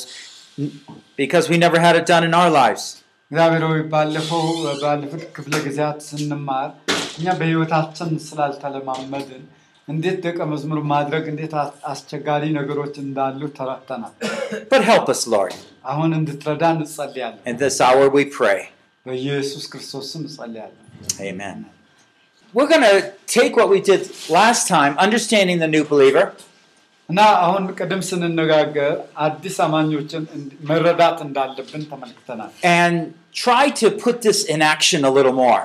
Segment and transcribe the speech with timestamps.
[1.22, 2.84] because we never had it done in our lives.
[3.32, 4.46] እግዚአብሔር ሆይ ባለፈው
[4.84, 6.70] ባለፉት ክፍለ ጊዜያት ስንማር
[7.18, 9.44] እኛ በህይወታችን ስላልተለማመድን
[9.88, 11.54] እንዴት ደቀ መዝሙር ማድረግ እንዴት
[11.92, 14.14] አስቸጋሪ ነገሮች እንዳሉ ተረድተናል።
[14.74, 15.54] But help us, Lord.
[15.92, 18.60] አሁን እንድትረዳ እንጸልያለን። In this hour we pray.
[19.06, 20.86] በኢየሱስ ክርስቶስ ስም እንጸልያለን።
[21.30, 21.58] Amen.
[22.54, 22.98] We're going to
[23.34, 26.26] take what we did last time, understanding the new believer,
[27.10, 28.92] እና አሁን ቅድም ስንነጋገር
[29.26, 32.98] አዲስ አማኞችን እንድ- መረዳት እንዳለብን ተመልክተናል። and
[33.46, 35.64] try to put this in action a little more.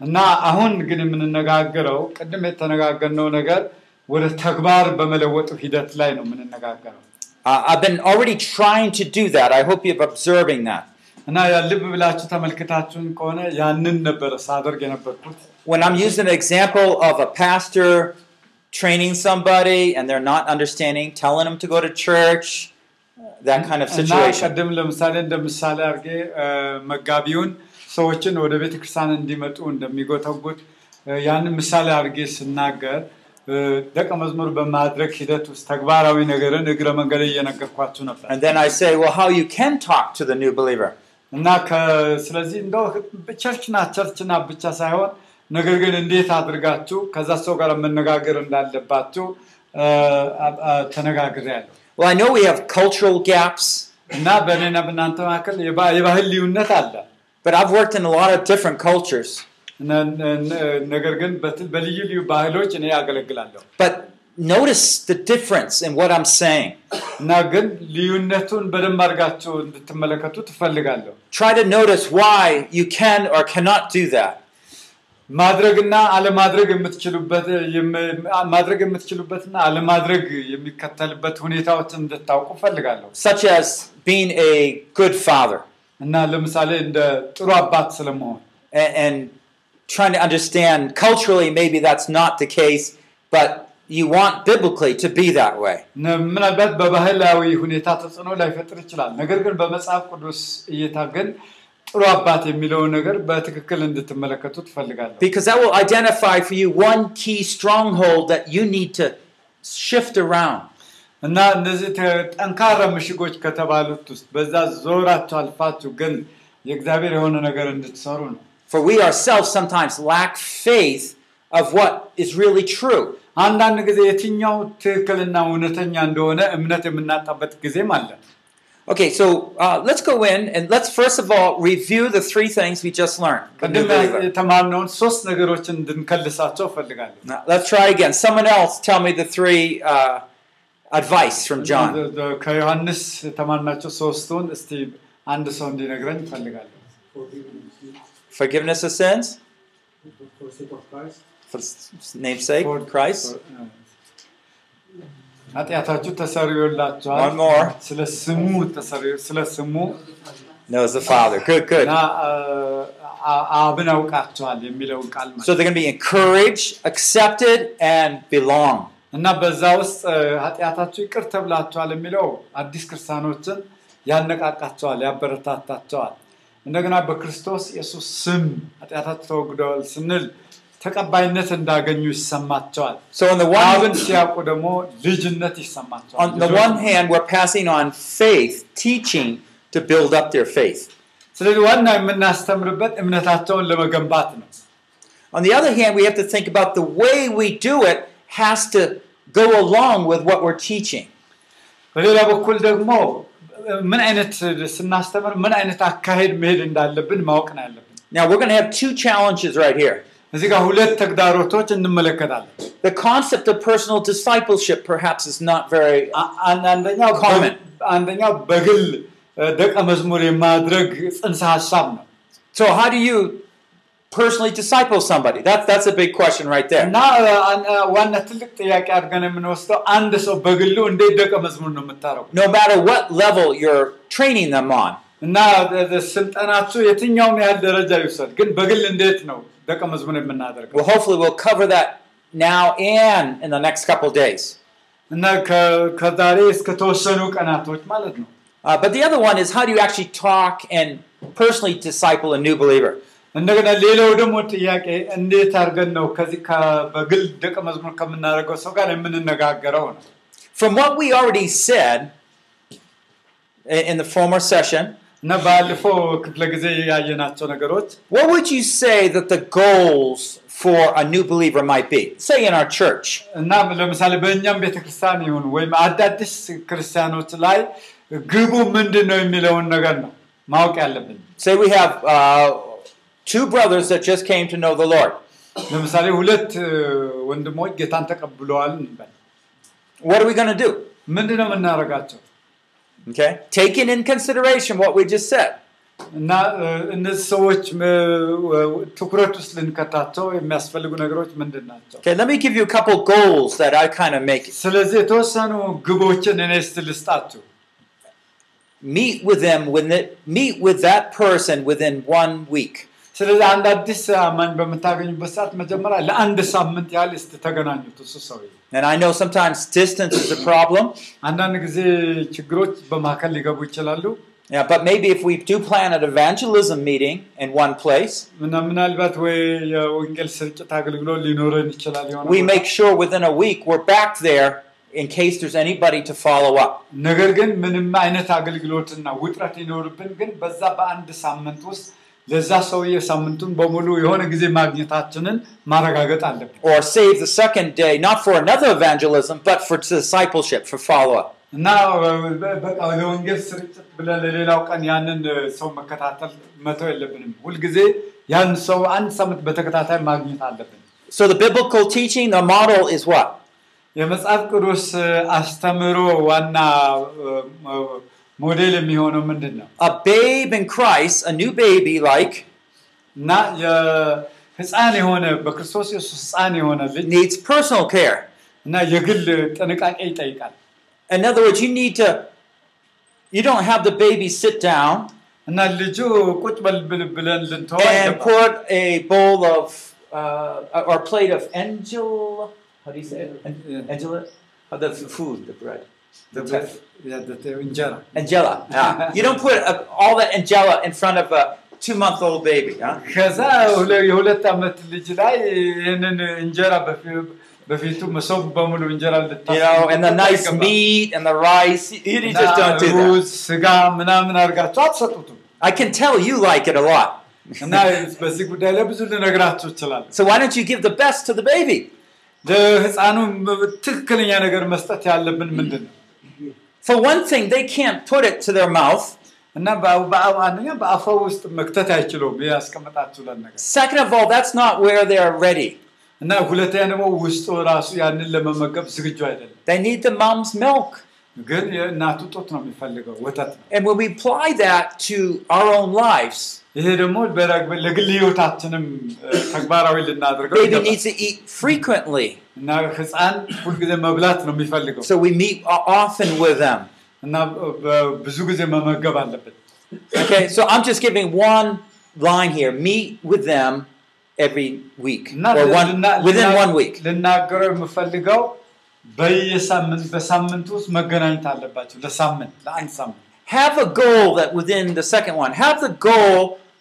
[0.00, 0.16] እና
[0.50, 3.62] አሁን ግን የምንነጋገረው ቅድም የተነጋገርነው ነገር
[4.08, 7.00] ወደ ተግባር በመለወጡ ሂደት ላይ ነው የምንነጋገረው።
[7.44, 9.50] Uh, I've been already trying to do that.
[9.56, 10.84] I hope you're observing that.
[11.28, 16.88] እና ያ ልብ ብላችሁ ተመልክታችሁን ከሆነ ያንን ነበረ ሳደርግ የነበርኩት። When I'm using an example
[17.08, 17.90] of a pastor
[18.72, 22.48] training somebody and they're not understanding, telling them to go to church,
[23.42, 24.42] that kind of እና situation.
[24.46, 26.08] ቀደም ለምሳሌ እንደ ምሳሌ አድርጌ
[26.42, 26.46] እ፣
[26.92, 27.50] መጋቢውን
[27.96, 30.58] ሰዎችን ወደ ቤተ ክርስቲያን እንዲመጡ እንደሚጎተጉት
[31.06, 32.98] እ፣ ያንን ምሳሌ አድርጌ ስናገር
[33.48, 33.54] እ፣
[33.96, 38.90] ደቀ መዝሙር በማድረግ ሂደት ውስጥ ተግባራዊ ነገርን እግረ መንገድ እየነገርኳችሁ ነበር And then I say,
[39.02, 40.90] well, how you can talk to the new believer.
[41.37, 41.47] እና
[42.27, 42.85] ስለዚህ እንደው
[43.41, 45.09] ቸርችና ቸርችና ብቻ ሳይሆን
[45.51, 49.25] ነገር ግን እንዴት አድርጋችሁ ከዛ ሰው ጋር መነጋገር እንዳለባችሁ
[49.73, 49.87] እ፣
[50.45, 53.65] አ- አ- ተነጋግሬያለሁ። Well, I know we have cultural gaps,
[54.17, 56.93] እና በእኔና በእናንተ መካከል የባ- የባህል ልዩነት አለ።
[57.45, 59.31] but I've worked in a lot of different cultures.
[60.95, 61.31] ነገር ግን
[61.73, 63.95] በልዩ ልዩ ባህሎች እኔ ያገለግላለሁ But
[64.52, 66.70] notice the difference in what I'm saying.
[67.22, 72.44] እና ግን ልዩነቱን በደንብ አድርጋችሁ እንድትመለከቱ ትፈልጋለሁ። Try to notice why
[72.78, 74.34] you can or cannot do that.
[75.30, 77.92] ማድረግና አለማድረግ የምትችሉበት የም-
[78.54, 80.24] ማድረግ የምትችሉበትና አለማድረግ
[80.54, 83.66] የሚከተልበት ሁኔታዎችን እንድታውቁ ፈልጋለሁ such as
[84.08, 84.54] being a
[85.00, 85.60] good father
[86.00, 86.98] እና ለምሳሌ እንደ
[87.38, 88.40] ጥሩ አባት ስለመሆን
[88.72, 89.16] and, and
[89.88, 92.84] trying to understand culturally maybe that's not the case
[93.32, 93.50] but
[93.90, 99.38] you want biblically to be that way ነ- ምናልባት በባህላዊ ሁኔታ ተጽዕኖ ላይፈጥር ይችላል። ነገር
[99.46, 100.40] ግን በመጽሐፍ ቅዱስ
[100.74, 101.28] እይታ ግን
[101.86, 107.40] ጥሩ አባት የሚለውን ነገር በትክክል እንድትመለከቱ ትፈልጋለሁ። because that will identify for you one key
[107.54, 109.06] stronghold that you need to
[109.64, 110.62] shift around
[111.22, 114.54] እና እነዚህ ተ- ጠንካራ ምሽጎች ከተባሉት ውስጥ በዛ
[114.84, 116.14] ዞራችሁ አልፋችሁ ግን
[116.64, 118.40] የእግዚአብሔር የሆነ ነገር እንድትሰሩ ነው።
[118.70, 120.32] for we ourselves sometimes lack
[120.66, 121.04] faith
[121.52, 121.92] of what
[122.22, 123.02] is really true
[123.44, 128.10] አንዳንድ ጊዜ የትኛው ትክክልና እውነተኛ እንደሆነ እምነት የምናጣበት ጊዜም አለ።
[128.88, 129.26] okay so
[129.64, 133.16] uh, let's go in and let's first of all review the three things we just
[133.24, 134.20] learned the new ቅድም believer.
[134.26, 138.12] የተማርነውን ሶስት ነገሮችን እንድንከልሳቸው እፈልጋለሁ። Now, let's try again.
[138.24, 139.62] Someone else tell me the three
[139.92, 140.16] uh,
[140.92, 141.90] advice from John.
[142.44, 144.70] ከዮሐንስ የተማርናቸው ሶስቱን እስቲ
[145.34, 146.68] አንድ ሰው እንዲነግረኝ እፈልጋለሁ።
[148.32, 149.26] Forgiveness of sins,
[151.49, 151.59] For
[152.19, 153.25] namesake, For- Christ.
[155.47, 157.65] ኃጢአታችሁ ተሰርዮላችኋል። One more.
[157.87, 158.47] ስለ ስሙ
[158.77, 159.75] ተሰርዮ ስለ ስሙ
[160.95, 161.39] the Father.
[161.49, 161.87] Good, good.
[163.59, 167.59] አብን አውቃችኋል የሚለውን ቃል ማለት So they're going to be encouraged, accepted,
[167.95, 168.77] and belong.
[169.17, 170.01] እና በዛ ውስጥ
[170.43, 172.27] ኃጢአታችሁ ይቅር ተብላችኋል የሚለው
[172.61, 173.59] አዲስ ክርስቲያኖችን
[174.05, 176.13] ያነቃቃቸዋል፣ ያበረታታቸዋል።
[176.65, 178.43] እንደገና በክርስቶስ ኢየሱስ ስም
[178.81, 180.25] ኃጢአታቸው ተወግደዋል ስንል
[180.84, 184.66] ተቀባይነት እንዳገኙ ይሰማቸዋል። So on the አብን one ሲያውቁ ደግሞ
[185.06, 187.86] ልጅነት ይሰማቸዋል። on the one hand, we're passing on
[188.20, 189.30] faith, teaching
[189.74, 190.82] to build up their faith.
[191.36, 194.48] ስለዚህ ዋና የምናስተምርበት እምነታቸውን ለመገንባት ነው።
[195.32, 198.00] On the other hand, we have to think about the way we do it
[198.40, 198.80] has to
[199.32, 201.06] go along with what we're teaching.
[201.96, 202.90] በሌላ በኩል ደግሞ
[203.90, 204.32] ምን አይነት
[204.76, 208.92] ስናስተምር ምን አይነት አካሄድ መሄድ እንዳለብን ማወቅ ነው ያለብን። Now we're going to have two
[209.04, 209.96] challenges right here.
[210.32, 212.52] እዚህ ጋር ሁለት ተግዳሮቶች እንመለከታለን።
[212.86, 217.54] The concept of personal discipleship perhaps is not very አ- አን- አንደኛው Common.
[217.94, 218.82] አንደኛው በግል
[219.36, 220.88] እ፣ ደቀ መዝሙር የማድረግ
[221.18, 222.04] ጽንሰ ሀሳብ ነው
[222.54, 223.18] So how do you
[224.12, 225.40] personally disciple somebody?
[225.40, 226.82] That's that's a big question right there.
[226.86, 231.70] እና እ፣ አን- እ፣ ዋና ትልቅ ጥያቄ አድርገን የምንወስደው አንድ ሰው በግሉ እንዴት ደቀ መዝሙር
[231.76, 234.92] ነው የምታረጉ No matter what level you're training them on.
[235.26, 235.36] እና
[235.74, 239.55] እ፣ እ፣ ስልጠናችሁ የትኛውም ያህል ደረጃ ይውሰድ፣ ግን በግል እንዴት ነው ደቀ መዝሙር የምናደርገው?
[240.76, 241.88] Well, hopefully we'll cover that
[242.34, 242.64] now
[243.02, 244.42] and in the next couple days.
[245.10, 248.28] እና ከ- ከዛሬ እስከ ተወሰኑ ቀናቶች ማለት ነው።
[248.64, 250.88] Uh, but the other one is how do you actually talk and
[251.40, 252.92] personally disciple a new believer?
[253.34, 254.86] እንደገና ሌላው ደግሞ ጥያቄ
[255.18, 256.58] እንዴት አድርገን ነው ከዚህ ከ-
[256.94, 260.02] በግል ደቀ መዝሙር ከምናደርገው ሰው ጋር የምንነጋገረው ነው።
[260.60, 262.00] From what we already said
[263.66, 264.84] i- in the former session,
[265.26, 270.22] እና ባለፈው ክፍለ ጊዜ ያየናቸው ነገሮች what would you say that the goals
[270.62, 272.00] for a new believer might be?
[272.26, 273.06] Say in our church.
[273.40, 273.50] እና
[273.80, 276.34] ለምሳሌ በእኛም ቤተክርስቲያን ይሁን ወይም አዳዲስ
[276.70, 277.58] ክርስቲያኖች ላይ
[278.32, 280.12] ግቡ ምንድን ነው የሚለውን ነገር ነው
[280.48, 282.48] ማወቅ ያለብን። Say we have uh,
[283.26, 285.12] two brothers that just came to know the Lord.
[285.56, 286.70] ለምሳሌ ሁለት እ፣
[287.30, 289.10] ወንድሞች ጌታን ተቀብለዋል እንበል።
[290.02, 290.70] What are we going to do?
[291.16, 292.20] ምንድን ነው የምናደርጋቸው?
[293.06, 293.30] Okay?
[293.52, 295.50] Taking in consideration what we just said.
[296.18, 297.90] እና እ፣ እነዚህ ሰዎች እ፣
[298.98, 301.98] ትኩረት ውስጥ ልንከታቸው የሚያስፈልጉ ነገሮች ምንድን ናቸው?
[302.00, 304.46] Okay, let me give you a couple goals that I kind of make.
[304.62, 305.52] ስለዚህ የተወሰኑ
[305.88, 307.42] ግቦችን እኔ እስቲ ልስጣችሁ።
[308.82, 312.76] Meet with them when the, meet with that person within one week.
[313.16, 318.84] ስለዚህ አንድ አዲስ አማኝ በምታገኙበት ሰዓት መጀመሪያ ለአንድ ሳምንት ያህል እስቲ ተገናኙት እሱ ሰውዬ። And
[318.92, 320.84] I know sometimes distance is a problem.
[321.28, 321.78] አንዳንድ ጊዜ
[322.36, 324.04] ችግሮች በመካከል ሊገቡ ይችላሉ
[324.50, 328.14] Yeah, but maybe if we do plan an evangelism meeting in one place,
[328.44, 329.36] እና ምናልባት ወይ
[329.74, 334.10] የወንጌል ስርጭት አገልግሎት ሊኖረን ይችላል የሆነ we ቦታ። make sure within a week we're back
[334.30, 334.48] there
[334.92, 336.72] in case there's anybody to follow up.
[337.08, 341.86] ነገር ግን ምንም አይነት አገልግሎትና ውጥረት ሊኖርብን ግን በዛ በአንድ ሳምንት ውስጥ
[342.27, 345.37] ለዛ ሰውዬ ሳምንቱን በሙሉ የሆነ ጊዜ ማግኘታችንን
[345.73, 350.79] ማረጋገጥ አለብን Or save the second day, not for another evangelism, but for discipleship, for
[350.89, 351.29] follow up.
[351.57, 351.67] እና
[352.99, 355.21] ለወንጌል ስርጭት ብለን ለሌላው ቀን ያንን
[355.59, 356.31] ሰው መከታተል
[356.65, 357.77] መተው የለብንም። ሁልጊዜ
[358.33, 363.29] ያን ሰው አንድ ሳምንት በተከታታይ ማግኘት አለብን። So the biblical teaching, the model is what?
[363.95, 364.83] የመጽሐፍ ቅዱስ
[365.37, 366.57] አስተምህሮ ዋና
[368.38, 369.66] ሞዴል የሚሆነው ምንድን ነው?
[369.88, 372.34] A babe in Christ, a new baby like,
[373.16, 373.30] እና
[373.62, 378.18] የህፃን የሆነ በክርስቶስ ኢየሱስ ህፃን የሆነ ልጅ needs personal care.
[378.66, 379.22] እና የግል
[379.58, 380.52] ጥንቃቄ ይጠይቃል።
[381.10, 382.08] In other words, you need to,
[383.32, 384.96] you don't have the baby sit down
[385.48, 385.98] እና ልጁ
[386.44, 389.66] ቁጭ በል ብል- ብለን ልንተው and አይገባም። put a bowl of,
[390.12, 392.10] uh, or a plate of angel,
[392.84, 393.32] how do you say it?
[393.48, 393.92] An- Yeah.
[393.92, 394.20] Angela?
[394.72, 395.06] Oh, the f-
[396.16, 396.68] food, the bread.
[397.28, 398.52] The pep- እንጀራ Angela.
[398.74, 398.90] Yeah.
[399.16, 401.42] You don't put uh, all that Angela in front of a
[401.84, 402.74] two-month-old baby.
[402.84, 402.92] Huh?
[403.14, 403.38] ከዛ
[403.78, 405.34] ሁለ- የሁለት ዓመት ልጅ ላይ
[405.78, 407.24] ይህንን እንጀራ በፊ-
[407.70, 409.14] በፊቱ መሶብ በሙሉ እንጀራ
[409.56, 411.86] You know, and the nice meat and the rice.
[411.96, 413.00] You, you just don't do that.
[413.08, 413.64] ሩዝ ስጋ
[414.00, 417.10] ምናምን አድርጋችሁ አትሰጡትም I can tell you like it a lot.
[417.64, 417.74] እና
[418.22, 421.46] በዚህ ጉዳይ ላይ ብዙ ልነግራችሁ እችላለሁ So why don't you give the best to the
[421.52, 421.78] baby?
[422.44, 423.16] ለህፃኑ
[423.86, 425.92] ትክክለኛ ነገር መስጠት ያለብን ምንድን ነው
[426.86, 429.04] For one thing, they can't put it to their mouth.
[429.56, 434.52] እና በአ- በአ- አንደኛ በአፈ ውስጥ መክተት አይችሉም ይህ ያስቀመጣችሁለን ነገር Second of all, that's
[434.62, 435.70] not where they're ready.
[436.20, 440.90] እና ሁለተኛ ደግሞ ውስጡ ራሱ ያንን ለመመገብ ዝግጁ አይደለም They need the mom's milk.
[441.36, 445.18] ግን የእናቱ ጡት ነው የሚፈልገው ወተት ነው And when we apply that to
[445.56, 446.40] our own lives,
[446.76, 448.84] ይሄ ደግሞ በዳግመ- ለግል ህይወታችንም
[449.26, 452.28] እ፣ ተግባራዊ ልናደርገው baby ይገባል። needs to eat frequently.
[452.60, 452.68] እና
[452.98, 456.80] ህፃን ሁልጊዜ መብላት ነው የሚፈልገው So we meet o- often with them.
[457.22, 457.34] እና
[457.84, 459.56] በ- ብዙ ጊዜ መመገብ አለብን
[460.22, 461.68] Okay, so I'm just giving one
[462.16, 462.72] line here.
[462.86, 463.72] Meet with them
[464.38, 464.68] every
[465.06, 465.24] week.
[465.36, 466.94] እና Or one, ልና- within ልና- one week.
[467.06, 468.40] ልናገረው የምፈልገው
[469.18, 475.34] በየሳምንት በሳምንት ውስጥ መገናኘት አለባቸው ለሳምንት ለአንድ ሳምንት have a goal that within the second
[475.36, 476.38] one, have the goal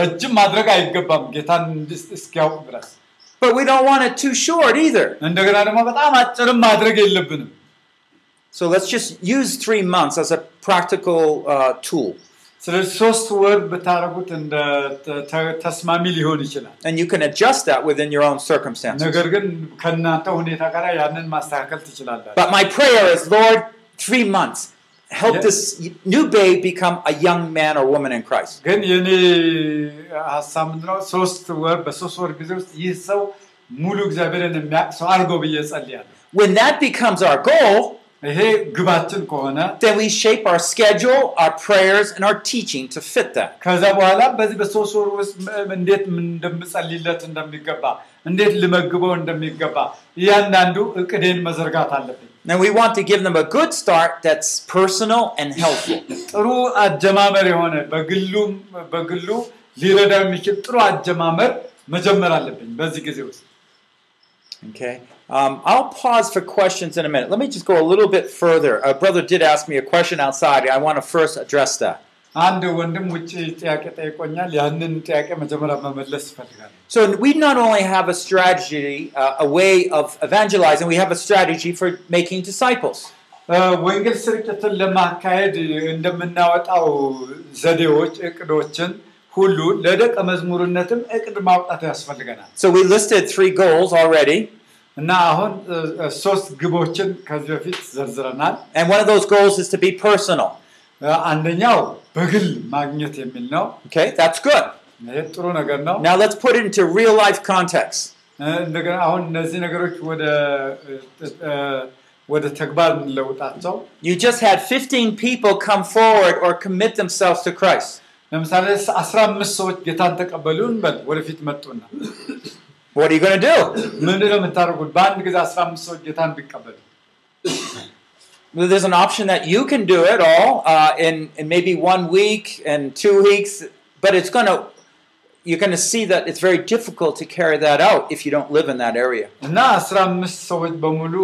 [0.00, 2.88] ረጅም ማድረግ አይገባም ጌታን እንዲስ- እስኪያውቅ ድረስ።
[3.42, 5.06] but we don't want it too short either.
[5.28, 7.50] እንደገና ደግሞ በጣም አጭርም ማድረግ የለብንም።
[8.54, 11.22] So let's just use three months as a practical
[11.54, 12.10] uh, tool.
[12.62, 14.54] ስለዚህ ሶስት ወር ብታደርጉት እንደ
[15.06, 19.04] ተ- ተ- ተስማሚ ሊሆን ይችላል። And you can adjust that within your own circumstances.
[19.08, 19.44] ነገር ግን
[19.82, 23.60] ከእናንተ ሁኔታ ጋር ያንን ማስተካከል ትችላላችሁ። But my prayer is, Lord,
[24.04, 24.62] three months.
[25.10, 25.42] Help Yeah.
[25.42, 25.58] this
[26.06, 28.54] new babe become a young man or woman in Christ.
[28.66, 29.08] ግን የኔ
[30.32, 30.96] ሀሳብ ምንድነው?
[31.12, 33.20] ሶስት ወር በሶስት ወር ጊዜ ውስጥ ይህ ሰው
[33.82, 37.76] ሙሉ እግዚአብሔርን የሚያውቅ ሰው አድርጎ ብዬ ጸልያለሁ። When that becomes our goal,
[38.22, 38.40] ይሄ
[38.76, 43.50] ግባችን ከሆነ then we shape our schedule, our prayers, and our teaching to fit that.
[43.64, 47.84] ከዛ በኋላ በዚህ በሶስት ወር ውስጥ ም- እንዴት ምን እንደምጸልይለት እንደሚገባ
[48.30, 49.76] እንዴት ልመግበው እንደሚገባ
[50.20, 55.22] እያንዳንዱ እቅዴን መዘርጋት አለብኝ። And we want to give them a good start that's personal
[55.40, 55.98] and helpful.
[56.32, 56.46] ጥሩ
[56.84, 58.52] አጀማመር የሆነ በግሉም
[58.92, 59.28] በግሉ
[59.82, 61.52] ሊረዳ የሚችል ጥሩ አጀማመር
[61.94, 63.42] መጀመር አለብኝ በዚህ ጊዜ ውስጥ።
[64.70, 64.94] Okay.
[65.38, 67.28] Um, I'll pause for questions in a minute.
[67.32, 68.72] Let me just go a little bit further.
[68.90, 70.68] A brother did ask me a question outside.
[70.68, 71.98] I want to first address that.
[72.34, 73.30] አንድ ወንድም ውጭ
[73.60, 79.44] ጥያቄ ጠይቆኛል። ያንን ጥያቄ መጀመሪያ መመለስ እፈልጋለሁ። So we not only have a strategy, uh,
[79.44, 82.98] a way of evangelizing, we have a strategy for making disciples.
[83.48, 83.56] እ፣
[83.86, 85.54] ወንጌል ስርጭትን ለማካሄድ
[85.94, 86.86] እንደምናወጣው
[87.62, 88.90] ዘዴዎች፣ እቅዶችን
[89.32, 94.38] ሁሉ ለደቀ መዝሙርነትም እቅድ ማውጣት ያስፈልገናል So we listed three goals already,
[94.96, 99.68] እና አሁን እ፣ እ፣ ሶስት ግቦችን ከዚህ በፊት ዘርዝረናል። and one of those goals is
[99.74, 100.50] to be personal.
[101.00, 101.78] እ፣ አንደኛው
[102.18, 104.64] በግል ማግኘት የሚል ነው። Okay, that's good.
[105.06, 108.00] ይሄ ጥሩ ነገር ነው። Now let's put it into real life context.
[108.38, 110.22] እ፣ እንደገና አሁን እነዚህ ነገሮች ወደ
[110.86, 110.94] እ፣
[111.48, 111.52] እ፣
[112.28, 113.74] ወደ ተግባር እንለውጣቸው።
[114.08, 117.90] You just had 15 people come forward or commit themselves to Christ.
[118.32, 118.64] ለምሳሌ
[119.02, 121.80] አስራ አምስት ሰዎች ጌታን ተቀበሉ እንበል፣ ወደፊት መጡና
[122.96, 123.56] What are you going to do?
[124.06, 124.90] ምንድን ነው የምታደርጉት?
[124.96, 126.74] በአንድ ጊዜ አስራ አምስት ሰዎች ጌታን ቢቀበሉ
[127.44, 127.97] Well,
[128.54, 132.44] There's an option that you can do it all uh, in, in maybe one week
[132.64, 133.52] and two weeks,
[134.02, 134.56] but it's going to,
[135.46, 138.50] you're going to see that it's very difficult to carry that out if you don't
[138.56, 139.26] live in that area.
[139.48, 141.14] እና አስራ አምስት ሰዎች በሙሉ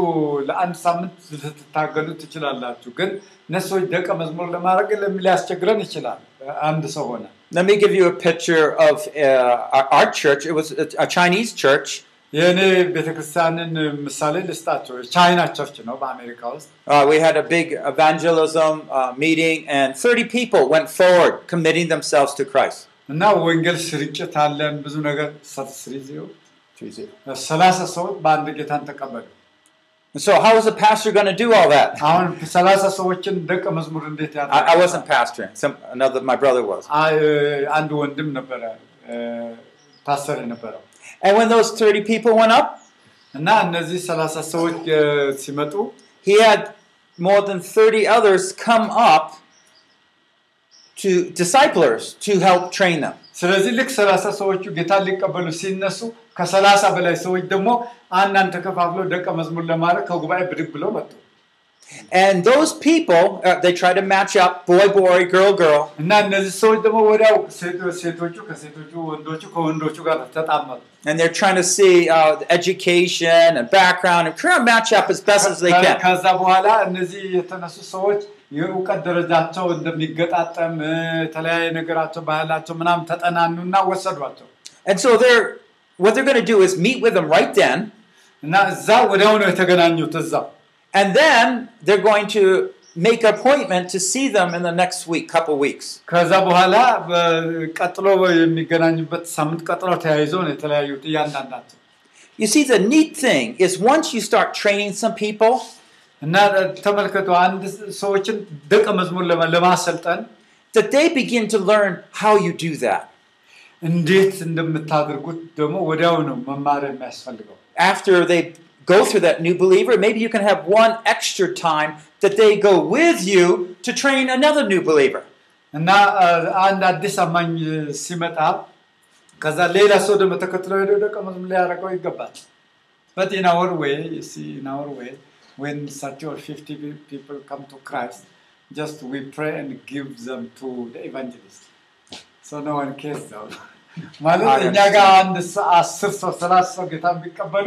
[0.48, 3.10] ለአንድ ሳምንት ልትታገሉ ትችላላችሁ። ግን
[3.48, 6.20] እነሱ ሰዎች ደቀ መዝሙር ለማድረግ ለም- ሊያስቸግረን ይችላል።
[6.70, 9.22] አንድ ሰው ሆነ Let me give you a picture of uh,
[9.76, 10.42] our, our church.
[10.50, 11.88] It was a, a Chinese church.
[12.32, 12.58] የእኔ
[12.96, 13.72] ቤተክርስቲያንን
[14.04, 19.58] ምሳሌ ልስጣቸው። ቻይና ቸርች ነው በአሜሪካ ውስጥ Uh, we had a big evangelism uh, meeting,
[19.78, 22.80] and 30 people went forward committing themselves to Christ.
[23.08, 25.28] እና ወንጌል ስርጭት አለን ብዙ ነገር
[27.48, 29.26] ሰላሳ ሰዎች በአንድ ጌታን ተቀበሉ።
[30.14, 31.90] And so, how is a pastor going to do all that?
[32.08, 35.50] አሁን ሰላሳ ሰዎችን ደቀ መዝሙር እንዴት ያ I, I wasn't pastoring.
[35.54, 36.84] Some another my brother was.
[37.78, 38.62] አንድ ወንድም ነበረ
[39.10, 39.16] እ፣
[40.06, 40.82] ፓስተር የነበረው
[41.22, 42.68] And when those 30 people went up,
[43.34, 45.02] እና እነዚህ ሰላሳ ሰዎች እ፣
[45.42, 45.74] ሲመጡ
[46.26, 46.62] he had
[47.18, 49.26] more than 30 others come up
[50.98, 53.14] to disciplers to help train them.
[53.40, 55.98] ስለዚህ ልክ ሰላሳ ሰዎቹ ጌታን ሊቀበሉ ሲነሱ
[56.38, 57.68] ከሰላሳ በላይ ሰዎች ደግሞ
[58.20, 61.10] አንዳንድ ተከፋፍለው ደቀ መዝሙር ለማድረግ ከጉባኤ ብድግ ብለው መጡ
[62.12, 65.80] And those people, uh, they try to match up boy, boy, girl, girl.
[66.02, 71.58] እና እነዚህ ሰዎች ደግሞ ወዲያው ሴቶ- ሴቶቹ ከሴቶቹ ወንዶቹ ከወንዶቹ ጋር ተጣመሩ And they're trying
[71.60, 75.58] to see uh, the education and background and try to match up as best as
[75.66, 75.96] they ከ- can.
[76.04, 78.20] ከዛ በኋላ እነዚህ የተነሱ ሰዎች
[78.58, 80.94] የእውቀት ደረጃቸው እንደሚገጣጠም እ፣
[81.24, 84.46] የተለያየ ነገራቸው ባህላቸው ምናምን ተጠናኑና ወሰዷቸው
[84.90, 85.44] And so they're
[85.98, 87.78] what they're going to do is meet with them right then,
[88.42, 90.46] እና እዛ ወዲያው ነው የተገናኙት እዛው
[90.94, 91.44] and then
[91.86, 92.44] they're going to
[93.06, 95.86] make an appointment to see them in the next week, couple weeks.
[96.12, 96.74] ከዛ በኋላ
[97.10, 97.42] በ-
[97.80, 98.06] ቀጥሎ
[98.40, 101.76] የሚገናኙበት ሳምንት ቀጥሎ ተያይዘው ነው የተለያዩት እያንዳንዳቸው
[102.38, 105.54] You see, the neat thing is once you start training some people,
[106.22, 106.36] እና
[106.86, 107.62] ተመልከቱ አንድ
[108.02, 108.36] ሰዎችን
[108.72, 110.20] ደቀ መዝሙር ለማ- ለማሰልጠን
[110.74, 113.04] that they begin to learn how you do that.
[113.82, 117.56] እንዴት እንደምታደርጉት ደግሞ ወዲያው ነው መማር የሚያስፈልገው
[117.90, 118.40] After they
[118.88, 121.90] go through that new believer, maybe you can have one extra time
[122.22, 123.44] that they go with you
[123.86, 125.22] to train another new believer.
[125.74, 125.88] እና
[126.22, 126.28] አ፣
[126.66, 127.50] አንድ አዲስ አማኝ
[128.04, 128.38] ሲመጣ
[129.40, 132.32] ከዛ ሌላ ሰው ደግሞ ተከትሎ ሄዶ ደቀ መዝሙር ሊያደርገው ይገባል።
[133.16, 135.10] But in our way, you see, in our way,
[135.62, 138.20] when 30 or 50 pe- people come to Christ,
[138.70, 141.62] just we pray and give them to the evangelist.
[142.48, 143.48] So no one cares though.
[144.26, 147.66] ማለት I እኛ ጋር አንድ ሰ- አስር ሰው ሰላሳ ሰው ጌታ ቢቀበሉ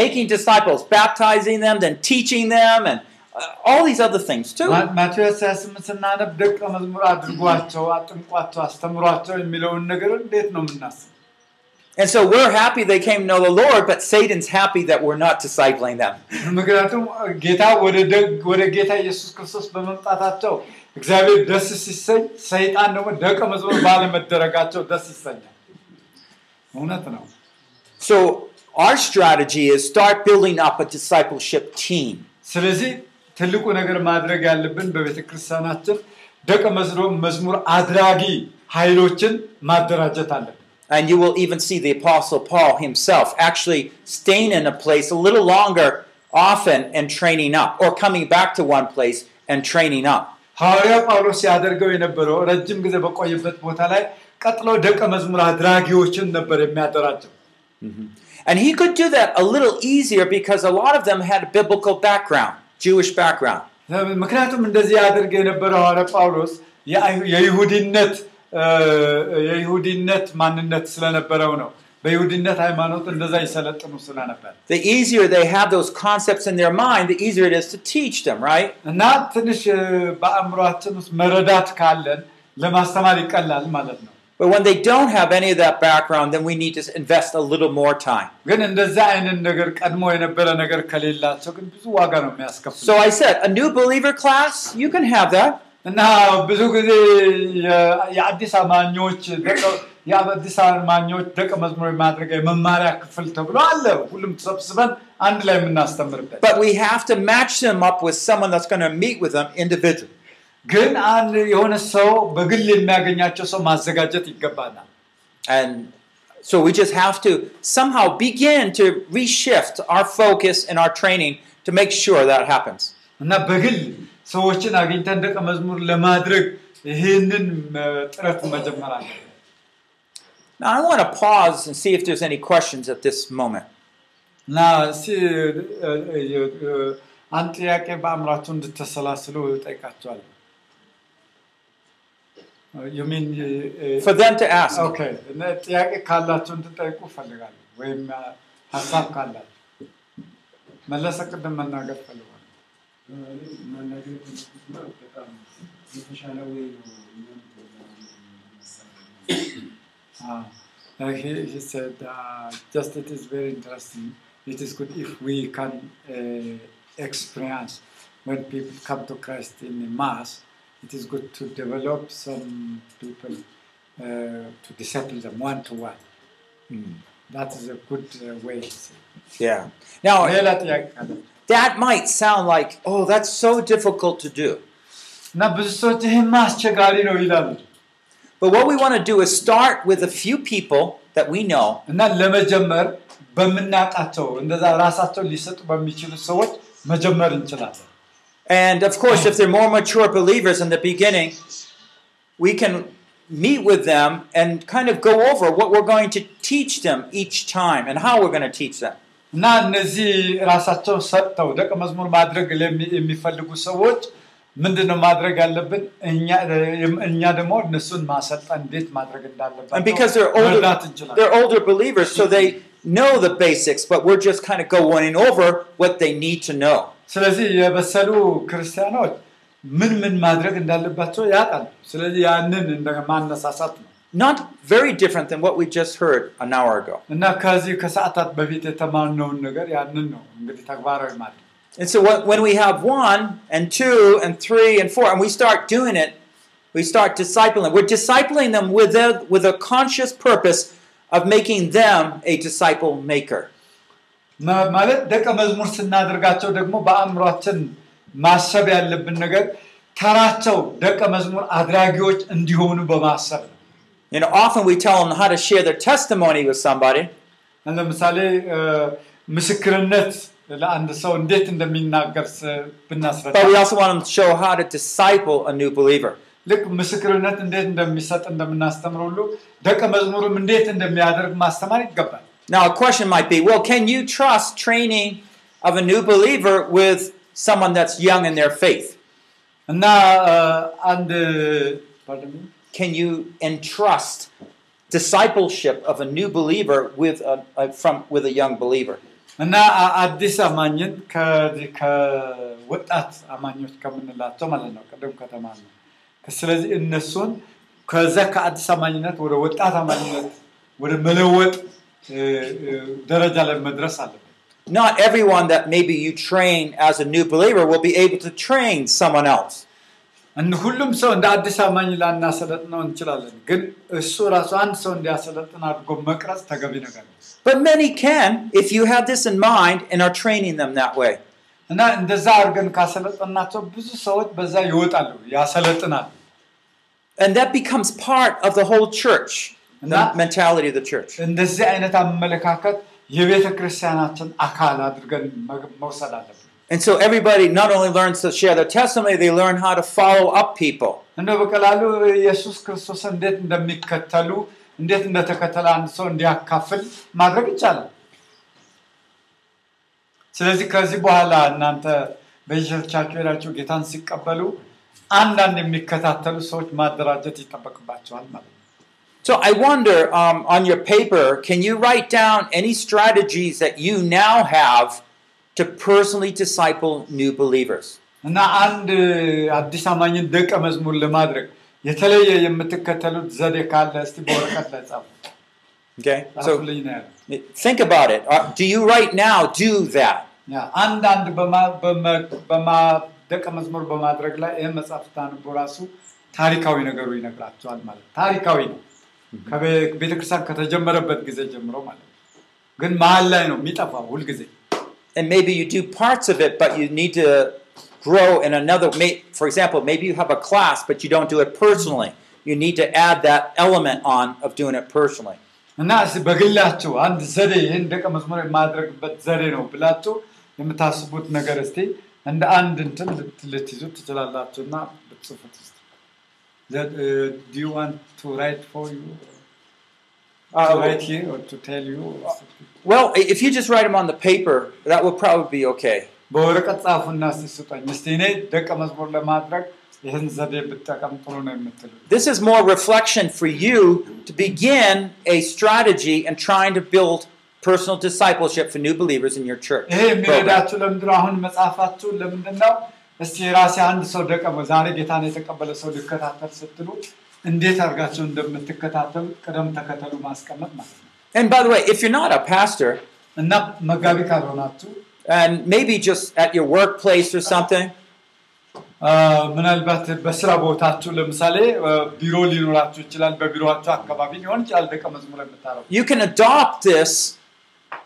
[0.00, 2.98] making disciples, baptizing them, then teaching them, and
[3.34, 4.68] uh, all these other things too.
[4.74, 11.10] ማ- ማቴዎስ 28 ስናነብ ደቀ መዝሙር አድርጓቸው አጥምቋቸው አስተምሯቸው የሚለውን ነገር እንዴት ነው የምናስብ
[11.98, 15.20] And so we're happy they came to know the Lord, but Satan's happy that we're
[15.26, 16.14] not discipling them.
[16.56, 17.02] ምክንያቱም
[17.44, 20.54] ጌታ ወደ ደግ- ወደ ጌታ ኢየሱስ ክርስቶስ በመምጣታቸው
[20.96, 25.54] እግዚአብሔር ደስ ሲሰኝ ሰይጣን ደግሞ ደቀ መዝሙር ባለመደረጋቸው ደስ ይሰኛል
[26.74, 27.22] እውነት ነው
[28.00, 28.16] So
[28.74, 32.14] our strategy is start building up a discipleship team.
[32.52, 32.90] ስለዚህ
[33.36, 35.96] ትልቁ ነገር ማድረግ ያለብን በቤተ ክርስቲያናችን
[36.48, 38.22] ደቀ መዝሙር መዝሙር አድራጊ
[38.76, 39.32] ኃይሎችን
[39.70, 40.60] ማደራጀት አለብን
[40.90, 43.82] And you will even see the Apostle Paul himself actually
[44.16, 45.88] staying in a place a little longer,
[46.32, 50.24] often, and training up, or coming back to one place and training up.
[50.56, 54.02] ሐዋርያው ጳውሎስ ሲያደርገው የነበረው ረጅም ጊዜ በቆየበት ቦታ ላይ
[54.40, 57.32] ቀጥሎ ደቀ መዝሙር አድራጊዎችን ነበር የሚያደራጀው
[58.48, 61.50] And he could do that a little easier because a lot of them had a
[61.52, 63.62] biblical background, Jewish background.
[64.22, 66.52] ምክንያቱም እንደዚህ ያደርግ የነበረው ሐዋርያ ጳውሎስ
[66.86, 68.14] የአይሁ- የይሁዲነት
[68.56, 68.66] እ፣
[69.48, 71.70] የይሁዲነት ማንነት ስለነበረው ነው
[72.04, 77.18] በይሁዲነት ሃይማኖት እንደዛ ይሰለጥኑ ስለነበር The easier they have those concepts in their mind, the
[77.26, 78.70] easier it is to teach them, right?
[78.92, 79.02] እና
[79.34, 79.80] ትንሽ እ፣
[80.22, 82.20] በአእምሯችን ውስጥ መረዳት ካለን
[82.56, 86.54] ለማስተማር ይቀላል ማለት ነው But when they don't have any of that background, then we
[86.56, 88.30] need to invest a little more time.
[88.50, 93.10] ግን እንደዛ አይነት ነገር ቀድሞ የነበረ ነገር ከሌላቸው ግን ብዙ ዋጋ ነው የሚያስከፍል So I
[93.20, 95.52] said, a new believer class, you can have that.
[95.86, 96.00] እና
[96.50, 96.90] ብዙ ጊዜ
[97.64, 97.80] የ-
[98.16, 99.74] የአዲስ አማኞች ደቀ-
[100.10, 104.90] የአዲስ አማኞች ደቀ መዝሙር የማድረግ የመማሪያ ክፍል ተብሎ አለ ሁሉም ተሰብስበን
[105.28, 108.92] አንድ ላይ የምናስተምርበት But we have to match them up with someone that's going to
[109.04, 110.12] meet with them individually.
[110.66, 114.88] ግን አንድ የሆነ ሰው በግል የሚያገኛቸው ሰው ማዘጋጀት ይገባናል
[115.44, 115.72] And
[116.44, 117.32] so we just have to
[117.74, 121.34] somehow begin to reshift our focus and our training
[121.66, 122.82] to make sure that happens.
[123.20, 123.76] እና በግል
[124.32, 126.44] ሰዎችን አግኝተን ደቀ መዝሙር ለማድረግ
[126.90, 127.44] ይህንን
[127.76, 129.06] እ፣ ጥረት መጀመር አለ
[130.60, 133.66] Now, I want to pause and see if there's any questions at this moment.
[134.48, 134.58] እና
[134.92, 135.08] እስኪ
[135.82, 136.20] እ፣ እ፣
[136.64, 136.70] እ፣
[137.32, 140.24] አንድ ጥያቄ በአእምራችሁ እንድትሰላስሉ ጠይቃቸዋለሁ
[142.98, 143.26] ዩሚን
[144.06, 144.76] For them to ask.
[144.86, 144.98] ኦኬ
[145.32, 148.22] እና ጥያቄ ካላችሁ እንድጠይቁ እፈልጋለሁ ወይም አ፣
[148.72, 149.50] ሀሳብ ካላችሁ
[150.88, 152.30] መለሰ ቅድም መናገር ፈልጓል
[153.74, 154.16] መናገር
[155.00, 155.30] በጣም
[155.96, 157.40] የተሻለ ወይ ነው እኛም
[160.26, 160.44] Ah,
[161.00, 164.04] uh, he, he said, uh, just it is very interesting.
[164.46, 165.72] It is good if we can
[166.08, 166.54] uh,
[166.98, 167.74] experience
[168.26, 170.30] when people come to Christ in the mass.
[170.82, 172.46] It is good to develop some
[173.00, 173.34] people
[173.98, 174.04] uh,
[174.64, 176.00] to disciple them one to one.
[177.30, 178.60] That is a good uh, way.
[178.60, 178.96] He said.
[179.44, 179.62] Yeah.
[180.06, 181.10] Now, ሌላ ጥያቄ ካለ?
[181.52, 184.50] that might sound like, oh, that's so difficult to do.
[185.34, 187.48] እና ብዙ ሰዎች ይህማ አስቸጋሪ ነው ይላሉ።
[188.42, 190.84] But what we want to do is start with a few people
[191.16, 192.86] that we know እና ለመጀመር
[193.38, 196.52] በምናውቃቸው እንደዛ ራሳቸውን ሊሰጡ በሚችሉ ሰዎች
[196.92, 197.87] መጀመር እንችላለን።
[198.48, 201.30] And of course, if they're more mature believers in the beginning,
[202.38, 202.72] we can
[203.30, 207.36] meet with them and kind of go over what we're going to teach them each
[207.52, 208.94] time and how we're going to teach them.
[209.32, 210.10] እና እነዚህ
[210.50, 214.02] ራሳቸውን ሰጥተው ደቀ መዝሙር ማድረግ ለሚ- የሚፈልጉ ሰዎች
[214.56, 215.82] ምንድን ነው ማድረግ ያለብን?
[216.10, 216.42] እኛ-
[217.08, 221.60] እኛ ደግሞ እነሱን ማሰልጠን እንዴት ማድረግ And እንዳለባቸው because they're older, መርዳት እንችላለን። they're older
[221.70, 222.46] believers, so they
[222.98, 225.48] know the basics, but we're just kind of going over
[225.82, 226.78] what they need to know.
[227.14, 228.10] ስለዚህ የበሰሉ
[228.50, 229.14] ክርስቲያኖች
[229.64, 233.90] ምን ምን ማድረግ እንዳለባቸው ያውቃሉ። ስለዚህ ያንን እንደ ማነሳሳት ነው
[234.24, 234.36] Not
[234.72, 236.96] very different than what we just heard an hour ago.
[237.14, 241.40] እና ከዚህ ከሰዓታት በፊት የተማርነውን ነገር ያንን ነው እንግዲህ ተግባራዊ ማድረግ
[241.78, 243.22] And so when when we have one
[243.54, 246.12] and two and three and four, and we start doing it
[246.74, 247.72] we start discipling.
[247.72, 250.76] We're discipling them with a, with a conscious purpose
[251.12, 253.50] of making them a disciple maker.
[254.39, 257.57] ማለት ደቀ መዝሙር ስናደርጋቸው ደግሞ በአእምሯችን
[258.15, 259.43] ማሰብ ያለብን ነገር
[259.97, 263.55] ተራቸው ደቀ መዝሙር አድራጊዎች እንዲሆኑ በማሰብ ነው።
[264.11, 267.01] You know, often we tell them how to share their testimony with somebody,
[267.65, 268.17] ለምሳሌ
[269.27, 270.13] ምስክርነት
[270.61, 272.25] ለአንድ ሰው እንዴት እንደሚናገር
[272.89, 276.13] ብናስረዳ but we also want them to show how to disciple a new believer.
[276.47, 279.17] ልክ ምስክርነት እንዴት እንደሚሰጥ እንደምናስተምር ሁሉ
[279.67, 284.56] ደቀ መዝሙርም እንዴት እንደሚያደርግ ማስተማር ይገባል። Now, a question might be well, can you trust
[284.58, 285.08] training
[285.62, 287.00] of a new believer with
[287.36, 288.88] someone that's young in their faith?
[289.68, 289.84] እና
[290.26, 290.34] እ፣
[290.84, 291.10] አንድ
[292.08, 292.40] pardon me?
[292.74, 293.10] Can you
[293.42, 294.18] entrust
[294.92, 298.96] discipleship of a new believer with a, a, from, with a young believer?
[299.38, 305.70] እና አ- አዲስ አማኝን ከዚህ ከወጣት አማኞች ከምንላቸው ማለት ነው ቅድም ከተማ ነው።
[306.24, 307.30] ስለዚህ እነሱን
[307.88, 310.28] ከዛ ከአዲስ አማኝነት ወደ ወጣት አማኝነት
[310.80, 311.54] ወደ መለወጥ
[312.08, 312.22] እ፣
[312.68, 312.72] እ፣
[313.12, 314.20] ደረጃ ላይ መድረስ አለበት።
[314.66, 318.80] Not everyone that maybe you train as a new believer will be able to train
[319.00, 319.56] someone else.
[320.36, 323.60] እን ሁሉም ሰው እንደ አዲስ አማኝ ላናሰለጥነው እንችላለን፣ ግን
[324.00, 327.12] እሱ ራሱ አንድ ሰው እንዲያሰለጥን አድርጎ መቅረጽ ተገቢ ነገር ነው
[327.46, 331.12] But many can if you have this in mind and are training them that way.
[331.70, 336.06] እና እንደዛ አድርገን ካሰለጠናቸው ብዙ ሰዎች በዛ ይወጣሉ፣ ያሰለጥናሉ።
[337.18, 339.57] And that becomes part of the whole church, the That-
[340.15, 341.11] Mentality of the church.
[341.27, 342.77] እንደዚህ አይነት አመለካከት
[343.17, 345.25] የቤተ ክርስቲያናችን አካል አድርገን
[345.83, 346.35] መውሰድ አለብን።
[346.71, 350.27] And so everybody not only learns to share their testimony, they learn how to follow
[350.39, 350.93] up people.
[351.19, 351.81] እንደው በቀላሉ
[352.21, 354.29] ኢየሱስ ክርስቶስ እንዴት እንደሚከተሉ
[354.79, 356.81] እንዴት እንደተከተለ አንድ ሰው እንዲያካፍል
[357.21, 357.89] ማድረግ ይቻላል።
[360.35, 361.85] ስለዚህ ከዚህ በኋላ እናንተ
[362.47, 364.41] በየቸርቻችሁ ሄዳችሁ ጌታን ሲቀበሉ
[365.11, 368.58] አንዳንድ የሚከታተሉ ሰዎች ማደራጀት ይጠበቅባቸዋል ማለት ነው።
[369.28, 373.94] So I wonder um, on your paper, can you write down any strategies that you
[374.14, 374.88] now have
[375.56, 377.86] to personally disciple new believers?
[378.24, 378.88] እና አንድ
[379.56, 381.46] አዲስ አማኝን ደቀ መዝሙር ለማድረግ
[381.84, 385.02] የተለየ የምትከተሉት ዘዴ ካለ እስቲ በወረቀት ላይ ጻፉ።
[385.98, 387.10] Okay, so ጻፉልኝ ነው ያለው።
[387.64, 388.22] think about it.
[388.26, 390.20] Uh, do you right now do that?
[390.54, 392.96] ያ አንዳንድ በማ- በመ- በማ-
[393.30, 395.76] ደቀ መዝሙር በማድረግ ላይ ይህን መጽሐፍ ስታነቡ ራሱ
[396.34, 398.80] ታሪካዊ ነገሩ ይነግራቸዋል ማለት ነው። ታሪካዊ ነው።
[399.32, 399.70] ከቤ-
[400.00, 402.10] ቤተክርስቲያን ከተጀመረበት ጊዜ ጀምሮ ማለት ነው።
[402.78, 404.42] ግን መሀል ላይ ነው የሚጠፋው ሁልጊዜ።
[405.16, 407.26] And maybe you do parts of it, but you need to
[408.04, 408.88] grow in another.
[408.94, 412.10] May, for example, maybe you have a class, but you don't do it personally.
[412.46, 415.38] You need to add that element on of doing it personally.
[415.78, 420.14] እና እስኪ በግላችሁ አንድ ዘዴ ይህን ደቀ መዝሙር የማድረግበት ዘዴ ነው ብላችሁ
[420.58, 421.78] የምታስቡት ነገር እስቲ
[422.26, 424.74] እንደ አንድ እንትን ልት- ልትይዙ ትችላላችሁ እና
[425.08, 425.67] ብትጽፉት እስቲ።
[426.70, 427.04] That, uh,
[427.52, 429.02] do you want to write for you?
[430.52, 432.00] Uh, to write here or to tell you?
[432.04, 432.66] or something?
[432.84, 435.98] Well, i- if you just write them on the paper, that will probably be okay.
[436.34, 438.22] በወረቀት ጻፉና እስቲ ስጡኝ። እስቲ እኔ
[438.54, 439.64] ደቀ መዝሙር ለማድረግ
[440.04, 443.78] ይህን ዘዴ ብጠቀም ጥሩ ነው የምትሉት። This is more reflection for you
[444.28, 444.96] to begin
[445.34, 447.20] a strategy and trying to build
[447.62, 449.86] personal discipleship for new believers in your church.
[449.94, 450.16] ይሄ program.
[450.16, 451.16] የሚረዳችሁ ለምንድን ነው?
[451.20, 452.72] አሁን መጽሐፋችሁን ለምንድን ነው?
[453.20, 456.88] እስቲ የራሴ አንድ ሰው ደቀ ዛሬ ጌታን የተቀበለ ሰው ሊከታተል ስትሉ
[457.44, 462.32] እንዴት አድርጋችሁ እንደምትከታተሉ ቅደም ተከተሉ ማስቀመጥ ማለት ነው። And by the way, if you're not
[462.32, 462.90] a pastor,
[463.36, 463.52] እና
[463.90, 464.90] መጋቢ ካልሆናችሁ
[465.38, 467.86] and maybe just at your workplace or something,
[469.02, 469.12] አ፣
[469.56, 471.56] ምናልባት በስራ ቦታችሁ ለምሳሌ
[471.88, 477.12] አ፣ ቢሮ ሊኖራችሁ ይችላል። በቢሮችሁ አካባቢ ሊሆን ይችላል ደቀ መዝሙር የምታረጉ you can adopt this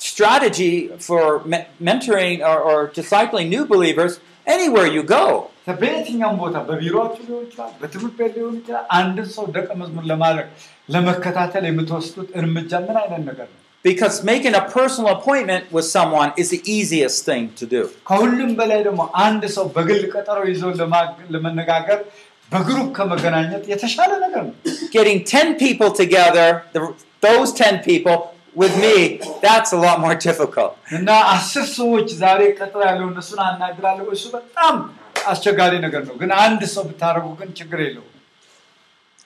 [0.09, 4.15] strategy for me- mentoring or, or discipling new believers
[4.47, 5.25] anywhere you go.
[5.81, 10.47] በየትኛውም ቦታ በቢሮችሁ ሊሆን ይችላል፣ በትምህርት ቤት ሊሆን ይችላል። አንድን ሰው ደቀ መዝሙር ለማድረግ
[10.95, 13.59] ለመከታተል የምትወስዱት እርምጃ ምን አይነት ነገር ነው?
[13.85, 17.83] Because making a personal appointment with someone is the easiest thing to do.
[18.09, 22.01] ከሁሉም በላይ ደግሞ አንድ ሰው በግል ቀጠሮ ይዞ ለማ- ለመነጋገር
[22.53, 24.55] በግሩፕ ከመገናኘት የተሻለ ነገር ነው።
[24.97, 26.81] Getting 10 people together, the,
[27.23, 28.17] those 10 people
[28.57, 28.95] with me,
[29.43, 30.73] that's a lot more difficult.
[30.99, 34.75] እና አስር ሰዎች ዛሬ ቀጠሮ ያለው እነሱን አናግራለሁ። እሱ በጣም
[35.27, 38.15] አስቸጋሪ ነገር ነው። ግን አንድ ሰው ብታደርጉ ግን ችግር የለውም።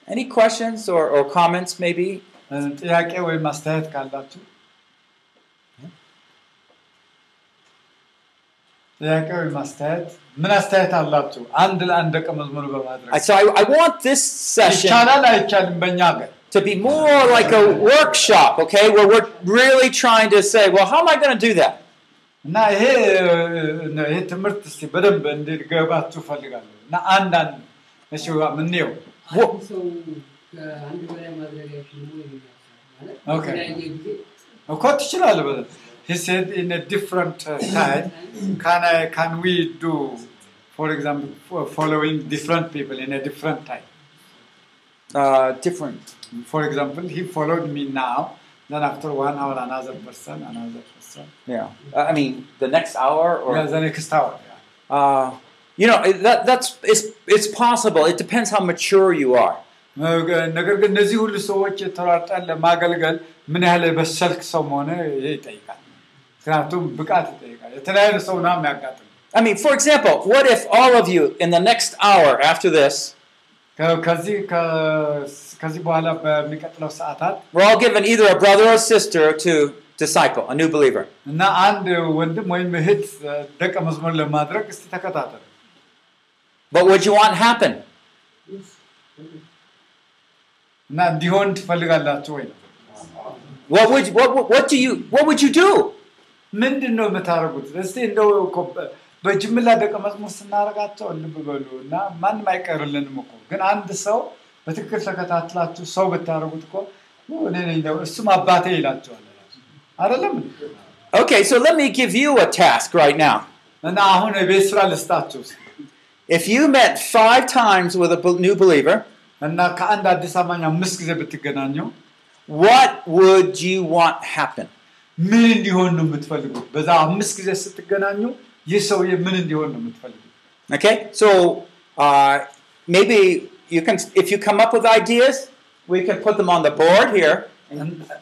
[0.07, 2.07] Any questions or, or comments, maybe?
[2.51, 4.41] እ፣ ጥያቄ ወይም አስተያየት ካላችሁ
[9.01, 11.41] ጥያቄ ወይም አስተያየት ምን አስተያየት አላችሁ?
[11.63, 14.21] አንድ ለአንድ ደቀ መዝሙር በማድረግ I- So I, I want this
[14.55, 15.75] session ይቻላል አይቻልም?
[15.81, 20.68] በእኛ ሀገር to be more like a workshop, okay, where we're really trying to say,
[20.70, 21.82] well, how am I going to do that?
[34.68, 35.66] Okay.
[36.06, 38.12] He said in a different eh, time,
[38.58, 40.16] can, I, can we do,
[40.74, 43.82] for example, following different people in a different time?
[45.14, 46.14] Uh, different.
[46.51, 48.17] for example he followed me now
[48.71, 51.67] then after one hour another person another person Yeah.
[51.95, 52.31] Uh, I mean,
[52.63, 53.51] the next hour or.
[53.55, 54.97] yeah, the next hour yeah.
[54.97, 55.25] Uh,
[55.77, 57.03] you know, it- that, that's it's,
[57.35, 58.03] it's possible.
[58.11, 59.55] It depends how mature you are.
[60.57, 63.15] ነገር ግን እነዚህ ሁሉ ሰዎች የተሯጠን ለማገልገል
[63.53, 65.79] ምን ያህል የበሰልክ ሰው መሆነ ይሄ ይጠይቃል
[66.37, 71.07] ምክንያቱም ብቃት ይጠይቃል የተለያዩ ሰው ና የሚያጋጥም I mean, for example, what if all of
[71.13, 72.95] you in the next hour after this,
[77.53, 79.53] we're all given either a brother or sister to
[79.97, 81.03] disciple, a new believer.
[81.31, 81.85] እና አንድ
[82.19, 83.03] ወንድም ወይም እህት
[83.61, 85.41] ደቀ መዝሙር ለማድረግ እስቲ ተከታተል
[86.71, 87.73] But what you want happen?
[90.89, 92.57] እና እንዲሆን ትፈልጋላችሁ ወይ ነው
[93.69, 95.69] What would what, what, what do you what would you do?
[96.53, 98.89] ምንድን ነው የምታደርጉት እስቲ እንደው እኮ በ-
[99.27, 104.17] በጅምላ ደቀ መዝሙር ስናደርጋቸው ልብ በሉ እና ማንም አይቀርልንም እኮ ግን አንድ ሰው
[104.67, 106.75] በትክክል ተከታትላችሁ ሰው ብታደርጉት እኮ
[107.29, 109.55] ኦ፣ እኔ ነኝ እንደው እሱም አባቴ ይላቸዋል ራሱ።
[109.99, 110.49] አይደለም እንዴ?
[111.13, 113.35] Okay, so let me give you a task right now.
[113.83, 115.59] እና አሁን የቤት ስራ ልስጣችሁ እስቲ።
[116.29, 118.95] If you met five times with a be- new believer,
[119.41, 121.77] እና ከአንድ አዲስ አማኝ አምስት ጊዜ ብትገናኙ
[122.49, 124.67] what would you want happen?
[125.17, 128.21] ምን እንዲሆን ነው የምትፈልጉት በዛ አምስት ጊዜ ስትገናኙ
[128.67, 130.19] ይህ ሰውዬ ምን እንዲሆን ነው የምትፈልጉት
[130.69, 131.27] Okay, so
[131.97, 132.33] uh,
[132.87, 133.17] maybe
[133.69, 135.37] you can, if you come up with ideas,
[135.87, 137.35] we can put them on the board here.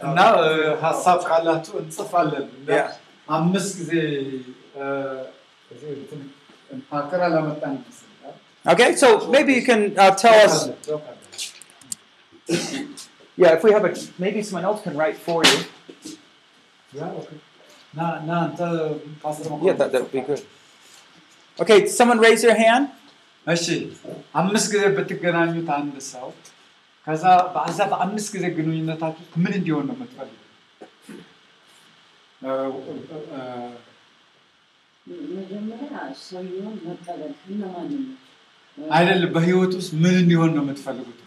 [0.06, 0.50] እና እ፣
[0.84, 2.90] ሀሳብ ካላችሁ እንጽፋለን እና Yeah.
[3.30, 3.94] አምስት ጊዜ
[4.78, 4.84] እ፣
[5.72, 6.22] እዚህ እንትን
[6.92, 8.08] ሀከር አላመጣን ይመስላል።
[8.66, 10.56] Okay, so maybe you can uh, tell us.
[13.38, 15.60] Yeah, if we have a, maybe someone else can write for you.
[16.94, 17.40] ና ና አንተ ፓስተር መኮንን
[19.63, 20.43] Yeah, that that would be good.
[21.59, 22.87] Okay, someone raise their hand.
[23.47, 23.67] እሺ
[24.41, 26.29] አምስት ጊዜ ብትገናኙት አንድ ሰው
[27.07, 30.43] ከዛ በዛ በአምስት ጊዜ ግንኙነታችሁ ምን እንዲሆን ነው ነው?
[38.79, 41.21] አይደለም በህይወት ውስጥ ምን እንዲሆን ነው የምትፈልጉት?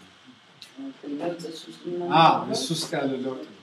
[2.54, 3.56] እሱ ውስጥ ያለ ለውጥ ነው።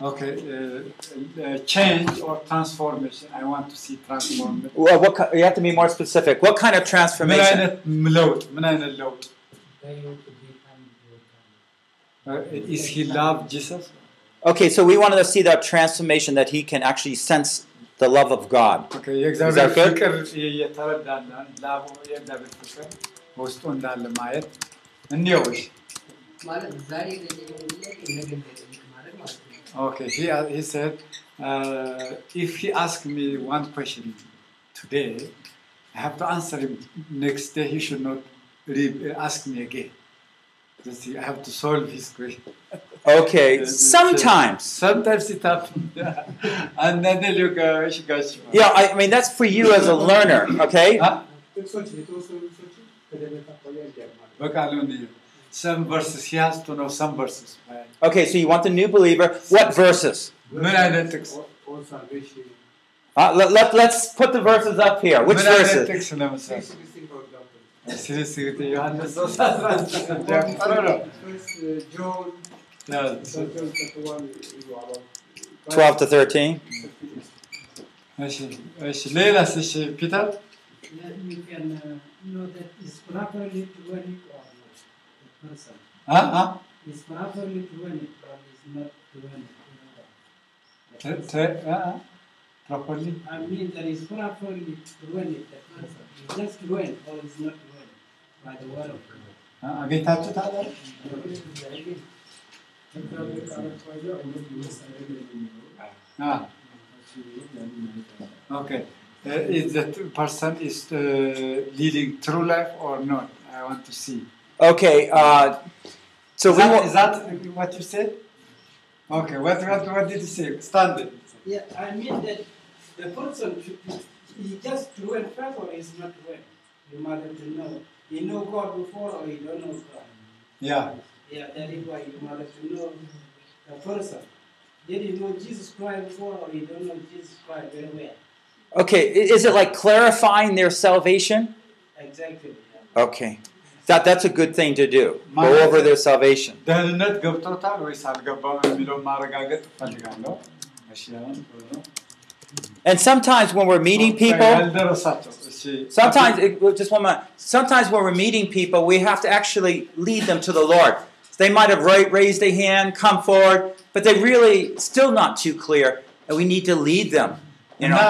[0.00, 3.28] Okay, uh, uh, change or transformation.
[3.34, 4.70] I want to see transformation.
[4.74, 6.40] Well, what you have to be more specific.
[6.40, 7.80] What kind of transformation?
[7.84, 8.16] من
[12.28, 13.90] uh, Is he love Jesus?
[14.46, 17.66] Okay, so we wanted to see that transformation that he can actually sense
[17.98, 18.94] the love of God.
[18.94, 19.60] Okay, exactly.
[19.62, 20.28] Is that good?
[29.76, 30.98] Okay, he, he said,
[31.42, 34.14] uh, if he asked me one question
[34.74, 35.30] today,
[35.94, 36.78] I have to answer him.
[37.10, 38.18] Next day, he should not
[38.66, 39.90] re- ask me again.
[40.84, 42.42] Just, I have to solve his question.
[43.04, 44.62] Okay, sometimes.
[44.64, 45.96] Sometimes it happens.
[46.78, 49.88] and then they look, uh, she goes, Yeah, I, I mean, that's for you as
[49.88, 50.98] a learner, okay?
[50.98, 51.22] Huh?
[55.50, 57.56] Some verses he has to know some verses.
[58.02, 59.40] Okay, so you want the new believer.
[59.48, 60.32] What verses?
[63.16, 65.24] Uh, let, let, let's put the verses up here.
[65.24, 66.08] Which verses?
[75.70, 76.60] Twelve to thirteen.
[85.47, 85.65] እሺ ሌላስ እሺ
[86.05, 88.33] ፒተር Let me can uh, know that is properly dwelling or not.
[88.33, 89.49] The person አ አ is properly dwelling or is not dwelling.
[91.01, 91.93] ተ- ተ- አ አ
[92.67, 94.63] ፕሮፐርሊ I mean that is properly
[95.03, 96.03] dwelling the person.
[96.17, 97.89] Is just dwell or is not dwell
[98.43, 99.19] by the word of God.
[99.81, 100.69] አግኝታችሁታል አይደል?
[102.91, 105.69] ከእግዚአብሔር ቃል አኳያ እውነት ምሳሌ ነው የሚኖረው
[106.25, 106.33] አ
[107.55, 107.85] ያንን
[108.59, 108.69] ኦኬ
[109.57, 111.01] is that person is uh,
[111.79, 114.17] leading true life or not i want to see
[114.60, 115.58] Okay, uh,
[116.36, 118.14] So is, we that, that what you said?
[119.10, 120.58] Okay, what, what, what did you say?
[120.60, 121.12] Stand it.
[121.46, 122.44] Yeah, I mean that
[122.96, 123.92] the person should be,
[124.42, 126.36] he just true and faith or is not true.
[126.92, 127.80] You must have to know.
[128.10, 130.02] You know God before or you don't know God.
[130.60, 130.94] Yeah.
[131.30, 132.92] Yeah, that is why you must have to know
[133.68, 134.18] the person.
[134.86, 138.14] Did you know Jesus Christ before or you don't know Jesus Christ very well?
[138.76, 141.54] okay, is it like clarifying their salvation?
[141.98, 142.54] Exactly.
[142.94, 143.02] yeah.
[143.02, 143.38] Okay
[143.87, 145.19] That, that's a good thing to do.
[145.33, 146.53] My- Go over their salvation.
[146.67, 150.33] ደህንነት ገብቶታል ወይስ አልገባም የሚለውን ማረጋገጥ እፈልጋለሁ።
[150.95, 151.81] እሺ፣ አሁን ጥሩ ነው።
[152.85, 155.61] And sometimes when we're meeting people, ያልደረሳቸው እሺ፣
[155.99, 157.21] sometimes, it, just one minute.
[157.37, 160.95] Sometimes when we're meeting people, we have to actually lead them to the Lord.
[161.37, 163.61] They might have ra- raised a hand, come forward,
[163.93, 165.89] but they really still not too clear,
[166.27, 167.31] and we need to lead them.
[167.79, 168.09] You እና know,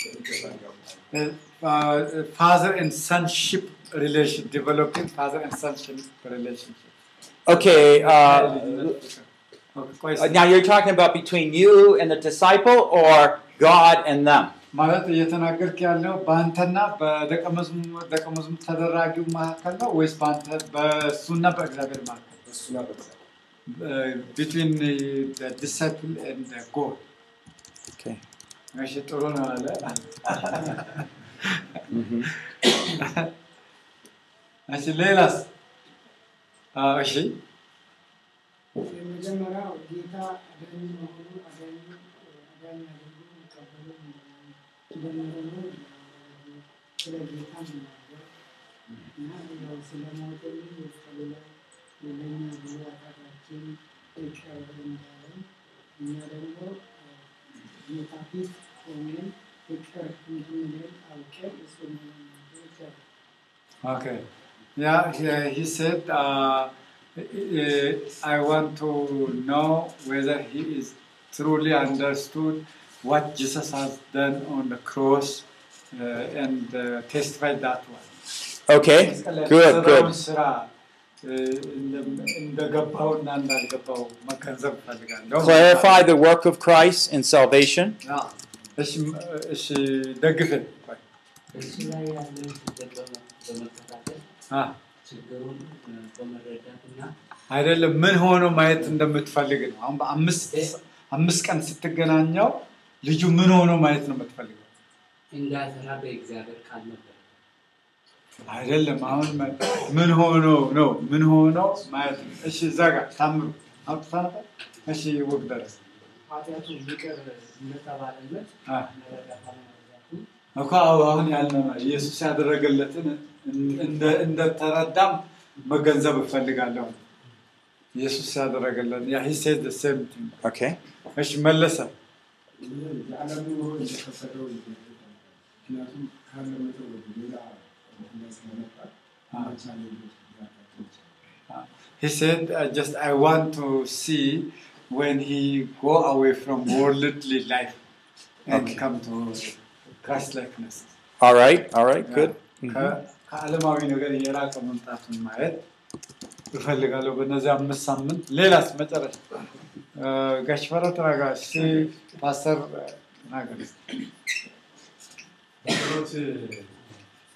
[0.00, 1.30] በሚገባ ያውቃል።
[2.38, 3.64] ፋዘር ኤንድ ሰንሺፕ
[4.02, 5.98] ሪሌሽን ዲቨሎፒንግ ፋዘር ኤንድ ሰንሺፕ
[6.34, 6.82] ሪሌሽንሽፕ
[7.46, 8.40] Okay, uh,
[10.02, 13.16] ቆይ Uh, Now you're talking about between you and the disciple or
[13.60, 14.44] God and them?
[14.74, 22.00] ማለት እየተናገርክ ያለው በአንተና በደቀ መዝሙር ደቀ መዝሙር ተደራጊው መካከል ነው ወይስ በአንተ በእሱና በእግዚአብሔር
[22.02, 24.72] መካከል በእሱና በእግዚአብሔር ቢትዊን
[25.62, 26.96] ዲሳይፕል ኤንድ ጎድ
[27.92, 28.14] Okay.
[28.73, 29.73] Meşe torun hali.
[34.69, 35.35] ماشي ليلس
[36.75, 37.23] اه اشي
[57.80, 59.18] እሺ የመጀመሪያው ጌታ አዳኝ መሆኑ አዳኝ አዳኝ አድርጎ መቀበሉ እንደመሆኑ ስለ ጌታ መናገር እና ያው
[59.18, 59.28] ስለ ሞተልን መስቀሉ ላይ ለእኛ ብሎ ኃጢአታችን ይቅር እንዳለን እኛ ደግሞ ጌታ ፊት ሆነን
[59.70, 63.02] ይቅር እንድንለን አውቀን እሱን መናገር ይቻላል።
[63.84, 64.18] Okay.
[64.76, 66.68] Yeah, he, he said, uh,
[67.16, 67.90] uh,
[68.24, 68.90] I want to
[69.46, 69.68] know
[70.04, 70.94] whether he is
[71.32, 72.66] truly understood
[73.04, 75.28] what Jesus has done on the cross
[76.00, 78.06] uh, and uh, testified that one.
[78.68, 79.02] Okay,
[79.48, 80.69] good, የሰራውን good.
[81.20, 82.02] ስራ uh, እንደ-
[82.40, 87.86] እንደገባውና እንዳልገባው መገንዘብ እፈልጋለሁ። Clarify the work of Christ in salvation.
[88.16, 88.26] አዎ።
[88.78, 88.92] እሺ፣
[89.54, 89.64] እሺ፣
[90.22, 90.98] ደግፈን ቆይ።
[91.60, 94.18] እሱ ላይ ያለውን ችግር በመ- በመከታተል
[94.52, 94.62] አ፣
[95.08, 95.56] ችግሩን
[95.86, 97.00] እ፣ በመረዳት እና
[97.50, 100.52] አይደለም ምን ሆኖ ማየት እንደምትፈልግ ነው። አሁን በአምስት
[101.12, 102.48] አምስት ቀን ስትገናኘው
[103.02, 104.62] ልጁ ምን ሆኖ ማየት ነው የምትፈልገው?
[105.32, 107.09] እንዳሰራ በእግዚአብሔር ቃል ነበር።
[108.47, 109.27] አይደለም። አሁን
[109.95, 110.45] ምን ሆኖ
[110.77, 111.57] ነው ምን ሆኖ
[111.93, 113.45] ማለት ነው። እሺ፣ እዛ ጋር ታምሩ
[113.87, 114.43] አውጥታ ነበር።
[114.87, 115.73] እሺ፣ ውግ ደረስ
[120.55, 120.71] እኮ
[121.05, 123.07] አሁን ያልነው ኢየሱስ ያደረገለትን
[124.25, 125.13] እንደተረዳም
[125.65, 126.87] መገንዘብ እፈልጋለሁ።
[127.95, 129.03] ኢየሱስ ያደረገለን
[131.17, 131.77] እሺ፣ መለሰ
[135.63, 137.35] ምክንያቱም ካለመጠው ሌላ
[138.16, 138.76] ላይ ስለመጣ
[139.62, 141.66] ቻሌንጆች ሊያጋጥሙ ይችላል።
[142.02, 144.26] He said, uh, just I want to see
[144.90, 145.40] when he
[145.80, 147.76] go away from worldly life
[148.46, 148.74] and Okay.
[148.76, 149.14] come to
[150.04, 150.76] Christ likeness.
[151.20, 152.32] All right, all right, good.
[152.62, 152.74] Mhm.
[153.30, 155.56] ከዓለማዊ ነገር የራቀ መምጣቱን ማየት
[156.54, 159.16] እፈልጋለሁ በእነዚህ አምስት ሳምንት። ሌላስ መጨረሻ
[159.98, 160.06] እ፣
[160.48, 161.54] ጋሽ ፈረት ረጋ እስኪ
[162.22, 162.58] ፓስተር
[163.30, 163.60] ናገር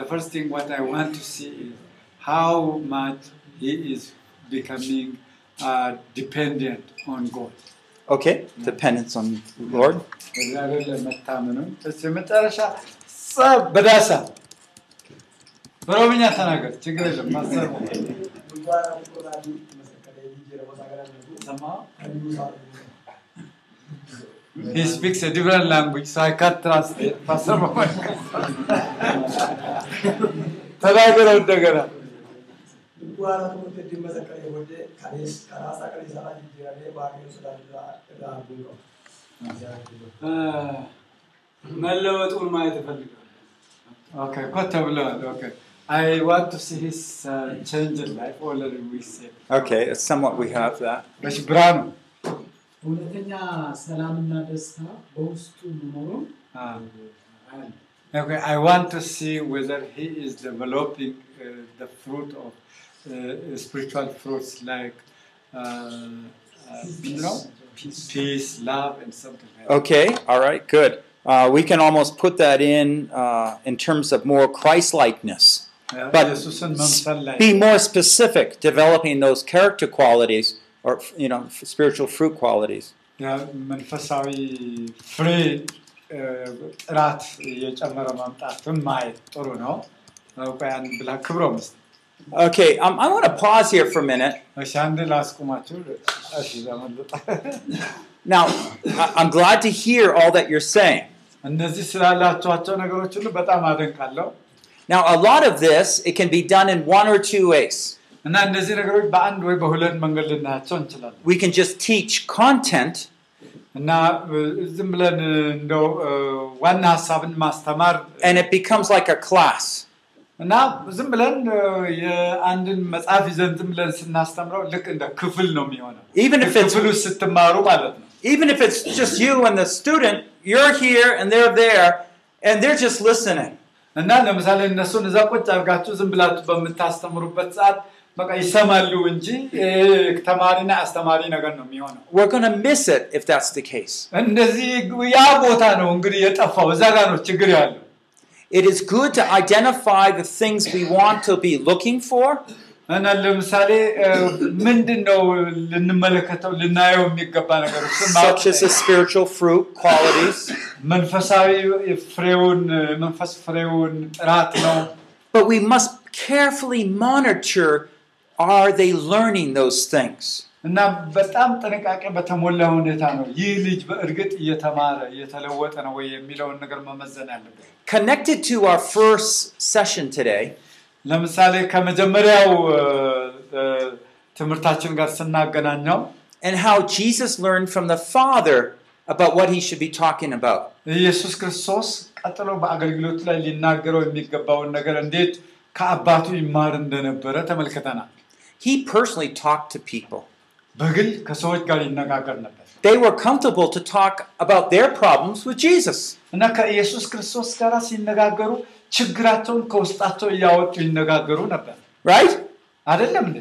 [0.00, 1.74] the first thing what I want to see is
[2.20, 2.54] how
[2.96, 3.22] much
[3.60, 4.02] he is
[4.50, 5.08] becoming
[5.58, 7.52] uh, dependent on God.
[8.08, 8.34] Okay,
[8.64, 9.26] dependence on
[9.76, 9.96] Lord.
[10.34, 12.58] እግዚአብሔር ለመታመኑን እስኪ መጨረሻ
[13.34, 14.10] ጸብ በዳሳ
[15.88, 17.70] በኦሮምኛ ተናገር፣ ችግር የለም ማሰብ
[24.76, 27.16] He speaks a different language, so I can't translate.
[27.26, 27.90] Pastor Mohammed.
[30.82, 31.78] ተናገረው እንደገና
[41.82, 43.12] መለወጡን ማየት እፈልጋለሁ።
[44.24, 45.42] ኦኬ ኮተ ብለዋል። ኦኬ
[45.88, 47.00] I want to see his
[47.32, 48.38] uh, change in life.
[48.42, 49.30] Already we said.
[49.58, 51.02] Okay, it's somewhat we have that.
[51.28, 51.76] እሺ ብርሃኑ
[52.82, 53.30] እውነተኛ
[53.84, 54.78] ሰላምና ደስታ
[55.14, 56.24] በውስጡ መኖሩን
[56.56, 56.68] አ፣
[57.50, 57.74] አያለሁ።
[58.14, 61.48] Okay, I want to see whether he is developing uh,
[61.80, 64.96] the fruit of uh, spiritual fruits like
[65.52, 67.34] uh, uh, you know,
[68.10, 69.74] peace, love, and something like that.
[69.74, 70.92] Okay, all right, good.
[71.26, 75.44] Uh, we can almost put that in uh, in terms of more Christ likeness.
[75.88, 80.48] Uh, But ኢየሱስን መምሰል ላይ be more specific, developing those character qualities
[80.84, 80.92] or
[81.22, 81.40] you know
[81.72, 82.86] spiritual fruit qualities.
[83.24, 83.28] ያ
[83.70, 84.28] መንፈሳዊ
[85.12, 85.28] ፍሬ
[86.10, 86.18] እ፣
[86.82, 89.74] ጥራት እየጨመረ መምጣቱን ማየት ጥሩ ነው።
[90.60, 91.72] ቆይ አንድ ብላ ክብሮ ምስጥ
[92.44, 94.36] Okay, um, I want to pause here for a minute.
[94.62, 95.76] እሺ አንድ ላስቁማችሁ።
[96.40, 97.10] እሺ ዘመልጣ
[98.26, 98.44] Now,
[99.02, 101.02] I- I'm glad to hear all that you're saying.
[101.44, 104.26] እነዚህ ስላላችኋቸው ነገሮች ሁሉ በጣም አደንቃለሁ።
[104.88, 107.76] Now, a lot of this it can be done in one or two ways.
[108.24, 112.96] እና እነዚህ ነገሮች በአንድ ወይ በሁለት መንገድ ልናያቸው እንችላለን። We can just teach content,
[113.74, 113.90] እና
[114.30, 114.38] እ፣
[114.76, 116.10] ዝም ብለን እ፣ እንደው እ፣
[116.64, 117.96] ዋና ሀሳብን ማስተማር
[118.28, 119.66] and it becomes like a class.
[120.40, 120.52] እና
[120.96, 121.60] ዝም ብለን እ፣
[122.02, 126.86] የአንድን መጽሐፍ ይዘን ዝም ብለን ስናስተምረው ልክ እንደ ክፍል ነው የሚሆነው። Even if it's- ክፍል
[126.92, 130.18] ውስጥ ስትማሩ ማለት ነው። Even if it's just you and the student,
[130.52, 131.88] you're here and they're there,
[132.42, 133.52] and they're just listening.
[133.96, 137.78] እና ለምሳሌ እነሱን እዛ ቁጭ አድርጋችሁ ዝም ብላችሁ በምታስተምሩበት ሰዓት
[138.16, 139.26] በቃ ይሰማሉ እንጂ
[139.62, 139.66] እ፣
[140.28, 143.96] ተማሪና አስተማሪ ነገር ነው የሚሆነው። We're going to miss it if that's the case.
[144.22, 144.70] እንደዚህ
[145.16, 147.82] ያ ቦታ ነው እንግዲህ የጠፋው፣ እዛ ጋር ነው ችግር ያለው።
[148.50, 152.28] It is good to identify the things we want to be looking for
[152.88, 153.70] እና ለምሳሌ
[154.02, 154.08] እ፣
[154.66, 155.20] ምንድን ነው
[155.72, 160.38] ልንመለከተው ልናየው የሚገባ ነገሮች such as the spiritual fruit qualities.
[160.92, 161.48] መንፈሳዊ
[162.14, 162.60] ፍሬውን
[163.04, 164.78] መንፈስ ፍሬውን ጥራት ነው።
[165.34, 165.90] But we must
[166.26, 167.70] carefully monitor
[168.40, 170.24] are they learning those things?
[170.64, 170.78] እና
[171.16, 177.28] በጣም ጥንቃቄ በተሞላ ሁኔታ ነው ይህ ልጅ በእርግጥ እየተማረ እየተለወጠ ነው ወይ የሚለውን ነገር መመዘን
[177.34, 179.32] ያለበት። Connected to our first
[179.74, 180.44] session today,
[181.04, 182.80] ለምሳሌ ከመጀመሪያው እ፣
[183.58, 183.62] እ፣
[184.36, 186.00] ትምህርታችን ጋር ስናገናኘው
[186.42, 188.58] and how Jesus learned from the Father
[189.08, 190.62] about what he should be talking about.
[190.98, 191.88] ኢየሱስ ክርስቶስ
[192.20, 195.32] ቀጥሎ በአገልግሎቱ ላይ ሊናገረው የሚገባውን ነገር እንዴት
[195.76, 198.10] ከአባቱ ይማር እንደነበረ ተመልክተናል።
[198.66, 200.22] He personally talked to people.
[200.80, 205.98] በግል ከሰዎች ጋር ይነጋገር ነበር They were comfortable to talk about their problems with Jesus.
[206.34, 208.50] እና ከኢየሱስ ክርስቶስ ጋር ሲነጋገሩ
[208.96, 211.76] ችግራቸውን ከውስጣቸው እያወጡ ይነጋገሩ ነበር።
[212.12, 212.34] Right?
[212.92, 213.38] አይደለም እንዴ?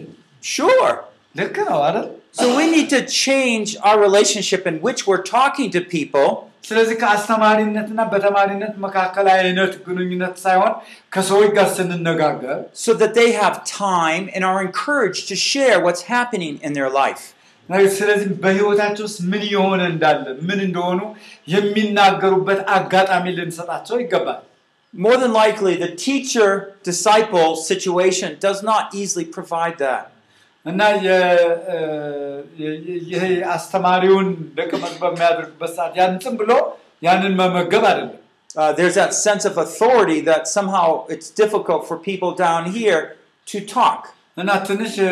[0.55, 0.93] Sure.
[1.39, 2.07] ልክ ነው አይደል?
[2.39, 6.27] So we need to change our relationship in which we're talking to people
[6.67, 10.73] ስለዚህ ከአስተማሪነትና በተማሪነት መካከል አይነት ግንኙነት ሳይሆን
[11.15, 13.55] ከሰዎች ጋር ስንነጋገር so that they have
[13.85, 17.23] time and are encouraged to share what's happening in their life.
[17.99, 20.99] ስለዚህ በህይወታቸው ውስጥ ምን የሆነ እንዳለ ምን እንደሆኑ
[21.55, 24.41] የሚናገሩበት አጋጣሚ ልንሰጣቸው ይገባል።
[24.93, 26.49] More than likely, the teacher
[26.89, 30.03] disciple situation does not easily provide that.
[30.65, 31.19] እና የ-
[31.73, 31.77] እ፣
[32.61, 32.77] የ-
[33.11, 33.23] ይሄ
[33.55, 36.51] አስተማሪውን ደቀ መዝሙር በሚያደርግበት ሰዓት ያን ዝም ብሎ
[37.07, 38.21] ያንን መመገብ አይደለም።
[38.55, 43.01] Uh, there's that sense of authority that somehow it's difficult for people down here
[43.47, 44.01] to talk.
[44.37, 45.11] እና ትንሽ እ፣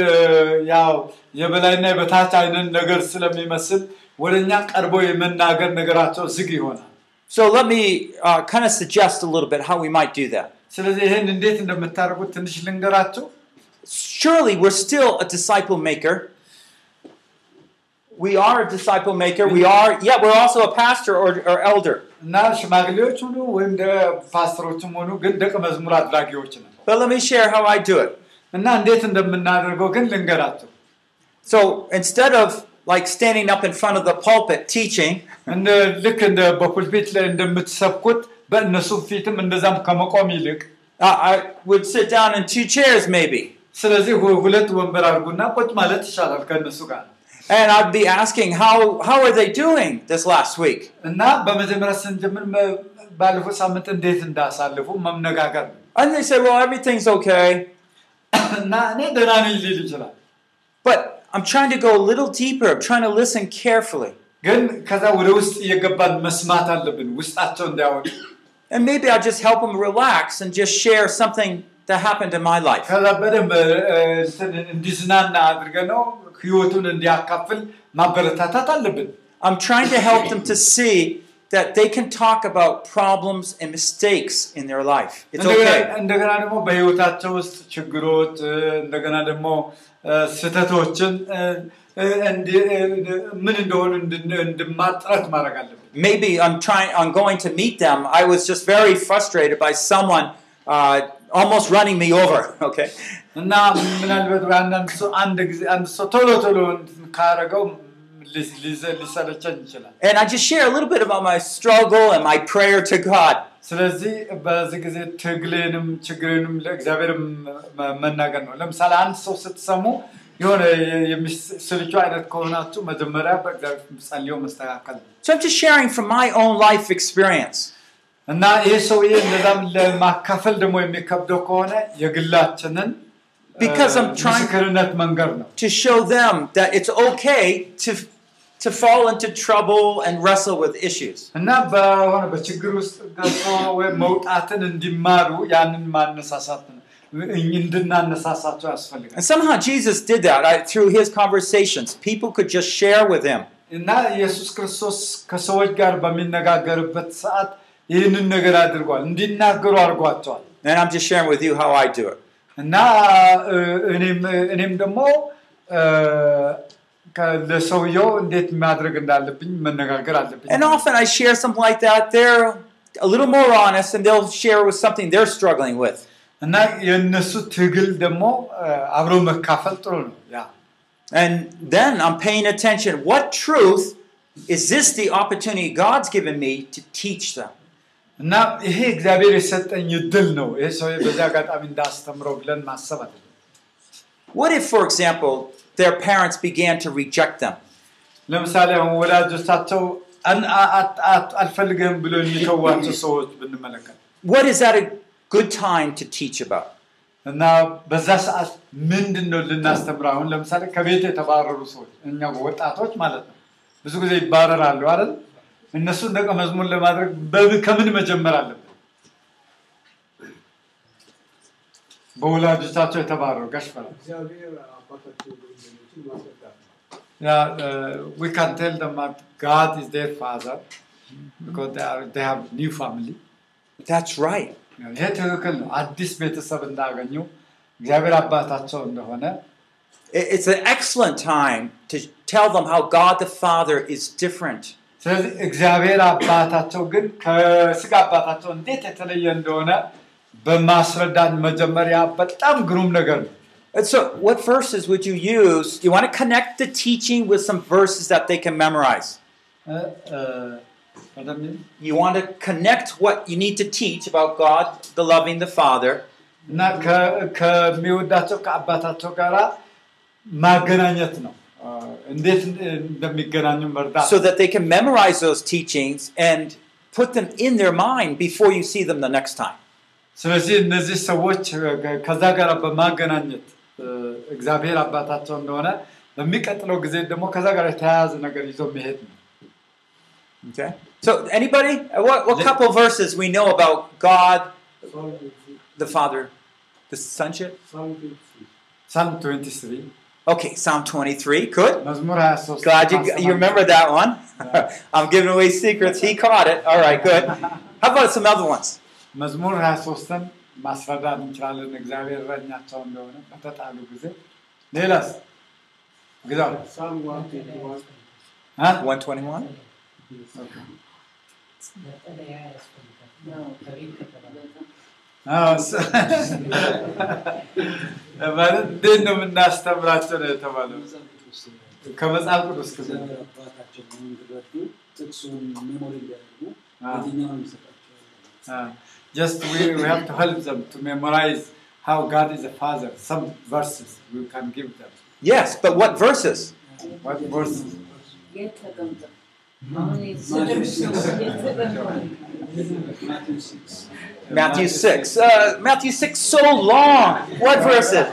[0.72, 0.92] ያው
[1.36, 3.82] የበላይና የበታች አይነት ነገር ስለሚመስል
[4.20, 6.90] ወደ እኛ ቀርቦ የመናገር ነገራቸው ዝግ ይሆናል።
[7.32, 7.82] So let me
[8.22, 10.48] uh, kind of suggest a little bit how we might do that.
[10.76, 13.26] ስለዚህ ይህን እንዴት እንደምታደርጉት ትንሽ ልንገራችሁ።
[13.89, 16.31] surely we're still a disciple maker.
[18.17, 19.47] We are a disciple maker.
[19.49, 22.03] We are, yeah, we're also a pastor or, or elder.
[26.85, 28.19] But let me share how I do it.
[31.43, 35.23] So instead of like standing up in front of the pulpit teaching,
[41.01, 43.58] uh, I would sit down in two chairs maybe.
[43.78, 47.04] ስለዚህ ሁ- ሁለት ወንበር አድርጉና ቁጭ ማለት ይሻላል ከእነሱ ጋር
[47.56, 48.76] And I'd be asking, how,
[49.08, 50.82] how are they doing this last week?
[51.10, 52.78] እና በመጀመሪያ ስንጀምር መ-
[53.20, 57.48] ባለፈው ሳምንት እንዴት እንዳሳልፉ መነጋገር ነው። And they say, well, everything's okay.
[58.62, 60.14] እና እኔ ደህና ነኝ ሊል ይችላል።
[60.86, 61.00] But
[61.34, 62.68] I'm trying to go a little deeper.
[62.74, 64.14] I'm trying to listen carefully.
[64.44, 68.08] ግን ከዛ ወደ ውስጥ እየገባን መስማት አለብን ውስጣቸው እንዲያወጡ
[68.72, 71.52] And maybe I'll just help them relax and just share something
[71.90, 72.86] that happened in my life.
[72.92, 73.66] ከዛ በደንብ እ፣
[74.26, 76.02] እንትን እንዲዝናና አድርገ ነው
[76.44, 77.60] ህይወቱን እንዲያካፍል
[78.00, 79.10] ማበረታታት አለብን።
[79.42, 80.98] I'm trying to help them to see
[81.52, 85.16] that they can talk about problems and mistakes in their life.
[85.34, 85.82] It's እንደገና okay.
[86.02, 89.48] እንደገና ደግሞ በህይወታቸው ውስጥ ችግሮች እ፣ እንደገና ደግሞ
[90.06, 91.40] እ፣ ስህተቶችን እ፣
[92.02, 92.80] እ፣ እንዲ- እ፣
[93.46, 96.92] ምን እንደሆኑ እንድን- እንድማር ጥረት ማድረግ አለብን። Maybe I'm trying.
[97.00, 98.00] I'm going to meet them.
[98.20, 100.26] I was just very frustrated by someone
[100.68, 100.98] uh,
[101.32, 102.42] almost running me over.
[102.62, 102.88] Okay,
[103.42, 103.52] እና
[104.02, 107.64] ምናልባት አንዳንድ ሰው አንድ ጊዜ አንድ ሰው ቶሎ ቶሎ እንትን ካረገው
[108.36, 112.24] ሊ- ሊዘ- ሊሰለቸን ይችላል። and I just share a little bit about my struggle and
[112.32, 113.36] my prayer to God.
[113.70, 114.14] ስለዚህ
[114.46, 117.22] በዚህ ጊዜ ትግሌንም ችግሬንም ለእግዚአብሔርም
[117.78, 119.86] መ- መናገር ነው። ለምሳሌ አንድ ሰው ስትሰሙ
[120.40, 120.64] የሆነ
[121.14, 125.08] የሚስልቹ አይነት ከሆናችሁ መጀመሪያ በእግዚአብሔር ጸልዮ መስተካከል ነው
[128.28, 131.72] እና ይህ ሰውዬ እንደዛም ለማካፈል ደግሞ የሚከብደው ከሆነ
[132.04, 132.90] የግላችንን
[133.56, 137.44] እ፣ Because I'm trying- ምስክርነት መንገድ ነው። to show them that it's okay
[137.84, 137.92] to
[138.62, 141.20] to fall into trouble and wrestle with issues.
[141.40, 143.44] እና በሆነ በችግር ውስጥ ገብቶ
[143.80, 146.80] ወይም መውጣትን እንዲማሩ ያንን ማነሳሳት ነው
[147.58, 151.90] እንድናነሳሳቸው ያስፈልጋል። And somehow Jesus did that I, through his conversations.
[152.10, 153.42] People could just share with him.
[153.72, 154.98] እና ኢየሱስ ክርስቶስ
[155.30, 157.52] ከሰዎች ጋር በሚነጋገርበት ሰዓት
[157.90, 162.20] ይህንን ነገር አድርጓል፣ እንዲናገሩ አድርጓቸዋል። And I'm just sharing with you how I do it.
[162.58, 162.76] እና
[163.54, 163.58] እ፣
[163.96, 164.20] እኔም
[164.56, 165.00] እኔም ደግሞ
[165.70, 165.80] እ፣
[167.16, 172.04] ከ- ለሰውየው እንዴት ማድረግ እንዳለብኝ መነጋገር አለብኝ። And often I share something like that.
[172.16, 172.46] They're
[172.96, 176.00] a little more honest and they'll share with something they're struggling with.
[176.42, 176.56] እና
[176.88, 178.24] የእነሱ ትግል ደግሞ
[178.64, 180.40] እ፣ አብሮ መካፈል ጥሩ ነው። ያ
[181.24, 181.34] And
[181.74, 182.94] then I'm paying attention.
[183.10, 183.84] What truth
[184.38, 187.52] is this the opportunity God's given me to teach them?
[188.20, 188.34] እና
[188.68, 193.14] ይሄ እግዚአብሔር የሰጠኝ እድል ነው። ይሄ ሰው በዚህ አጋጣሚ እንዳስተምረው ብለን ማሰብ አለ።
[194.36, 195.36] What if, for example,
[195.78, 197.56] their parents began to reject them?
[198.30, 199.82] ለምሳሌ አሁን ወላጆቻቸው
[200.32, 204.86] አን- አ- አ- አ- አልፈልግህም ብሎ የሚተዋቸው ሰዎች ብንመለከት What is that a
[205.32, 206.70] good time to teach about?
[207.26, 207.42] እና
[207.92, 208.50] በዛ ሰዓት
[208.92, 210.06] ምንድን ነው ልናስተምር?
[210.14, 213.36] አሁን ለምሳሌ ከቤት የተባረሩ ሰዎች እኛ ወጣቶች ማለት ነው
[213.86, 215.12] ብዙ ጊዜ ይባረራሉ አይደል?
[215.74, 218.60] እነሱን ደቀ መዝሙር ለማድረግ በብ- ከምን መጀመር አለብን?
[222.18, 225.74] በወላጆቻቸው የተባረሩ ገሽፈራ እግዚአብሔር አባታቸው ወንድሞችን
[226.10, 226.70] ማስረዳት ነው።
[227.26, 227.92] Yeah, uh,
[228.22, 230.56] we can tell them that God is their father
[231.46, 233.16] because they, are, they have new family.
[233.80, 234.52] That's right.
[234.98, 237.14] ይሄ ትክክል ነው። አዲስ ቤተሰብ እንዳገኙ
[237.80, 239.24] እግዚአብሔር አባታቸው እንደሆነ
[240.14, 241.98] I- It's an excellent time to
[242.28, 244.64] tell them how God the Father is different.
[245.02, 249.72] ስለዚህ እግዚአብሔር አባታቸው ግን ከስጋ አባታቸው እንዴት የተለየ እንደሆነ
[250.46, 253.32] በማስረዳት መጀመሪያ በጣም ግሩም ነገር ነው።
[253.74, 255.70] And so, what verses would you use?
[255.84, 259.08] You want to connect the teaching with some verses that they can memorize.
[259.66, 259.78] እ፣
[260.14, 260.20] እ፣
[261.18, 264.66] ወደሚል You want to connect what you need to teach about God,
[265.00, 265.94] the loving the Father,
[266.48, 269.36] እና ከ- ከሚወዳቸው ከአባታቸው ጋር
[270.26, 271.34] ማገናኘት ነው።
[271.66, 271.70] እ፣
[272.14, 272.42] እንዴት
[272.84, 276.02] እንደሚገናኙ መርዳት so that they can memorize those teachings
[276.32, 276.46] and
[276.94, 279.58] put them in their mind before you see them the next time.
[280.18, 281.74] ስለዚህ እነዚህ ሰዎች እ፣
[282.08, 283.46] ከዛ ጋር በማገናኘት
[283.80, 283.88] እ፣
[284.36, 285.68] እግዚአብሔር አባታቸው እንደሆነ
[286.18, 289.18] በሚቀጥለው ጊዜ ደግሞ ከዛ ጋር የተያያዘ ነገር ይዞ መሄድ ነው።
[290.44, 290.70] Okay.
[291.04, 291.74] So, anybody?
[291.90, 292.48] Uh, What, what Yeah.
[292.48, 294.40] couple verses we know about God,
[294.92, 295.12] Psalm
[295.78, 296.22] the Father,
[296.92, 297.52] the Sonship?
[297.72, 298.10] 23
[298.90, 299.80] ሳም 23
[300.28, 301.48] Okay, Psalm 23.
[301.50, 301.74] Good.
[301.86, 304.12] መዝሙር 23 Glad you, you remember that one.
[304.94, 306.00] I'm giving away secrets.
[306.02, 306.60] He caught it.
[306.66, 307.26] All right, good.
[307.82, 308.68] How about some other ones?
[309.16, 310.22] መዝሙር 23ን
[310.66, 314.04] ማስረዳት እንችላለን። እግዚአብሔር እረኛቸው እንደሆነ በተጣሉ ጊዜ
[314.74, 315.10] ሌላስ
[316.26, 317.84] ግዛው Psalm 121
[318.58, 318.70] እ?
[328.38, 331.42] ማለት እንዴት ነው የምናስተምራቸው ነው የተባለው መጽሐፍ ቅዱስ
[332.00, 334.54] ከመጽሐፍ ቅዱስ ክፍል እግዚአብሔር አባታቸው መሆኑን እንዲረዱ
[334.98, 335.36] ጥቅሱን
[335.70, 336.42] ሜሞሪ እንዲያደርጉ
[336.86, 338.70] አዎ። የትኛውን ይሰጣቸዋል?
[339.16, 341.42] just we, we have to help them to memorize
[341.84, 342.90] how God is a father.
[343.02, 344.92] Some verses we can give them.
[345.24, 346.40] Yes, but what verses?
[347.06, 347.68] What verses?
[354.28, 355.18] የት ተቀምጠው አሁን ስድብ ሰው የት ተቀምጠው Matthew 6.
[355.18, 355.30] Uh,
[355.60, 357.10] Matthew 6, so long.
[357.40, 358.06] What verses?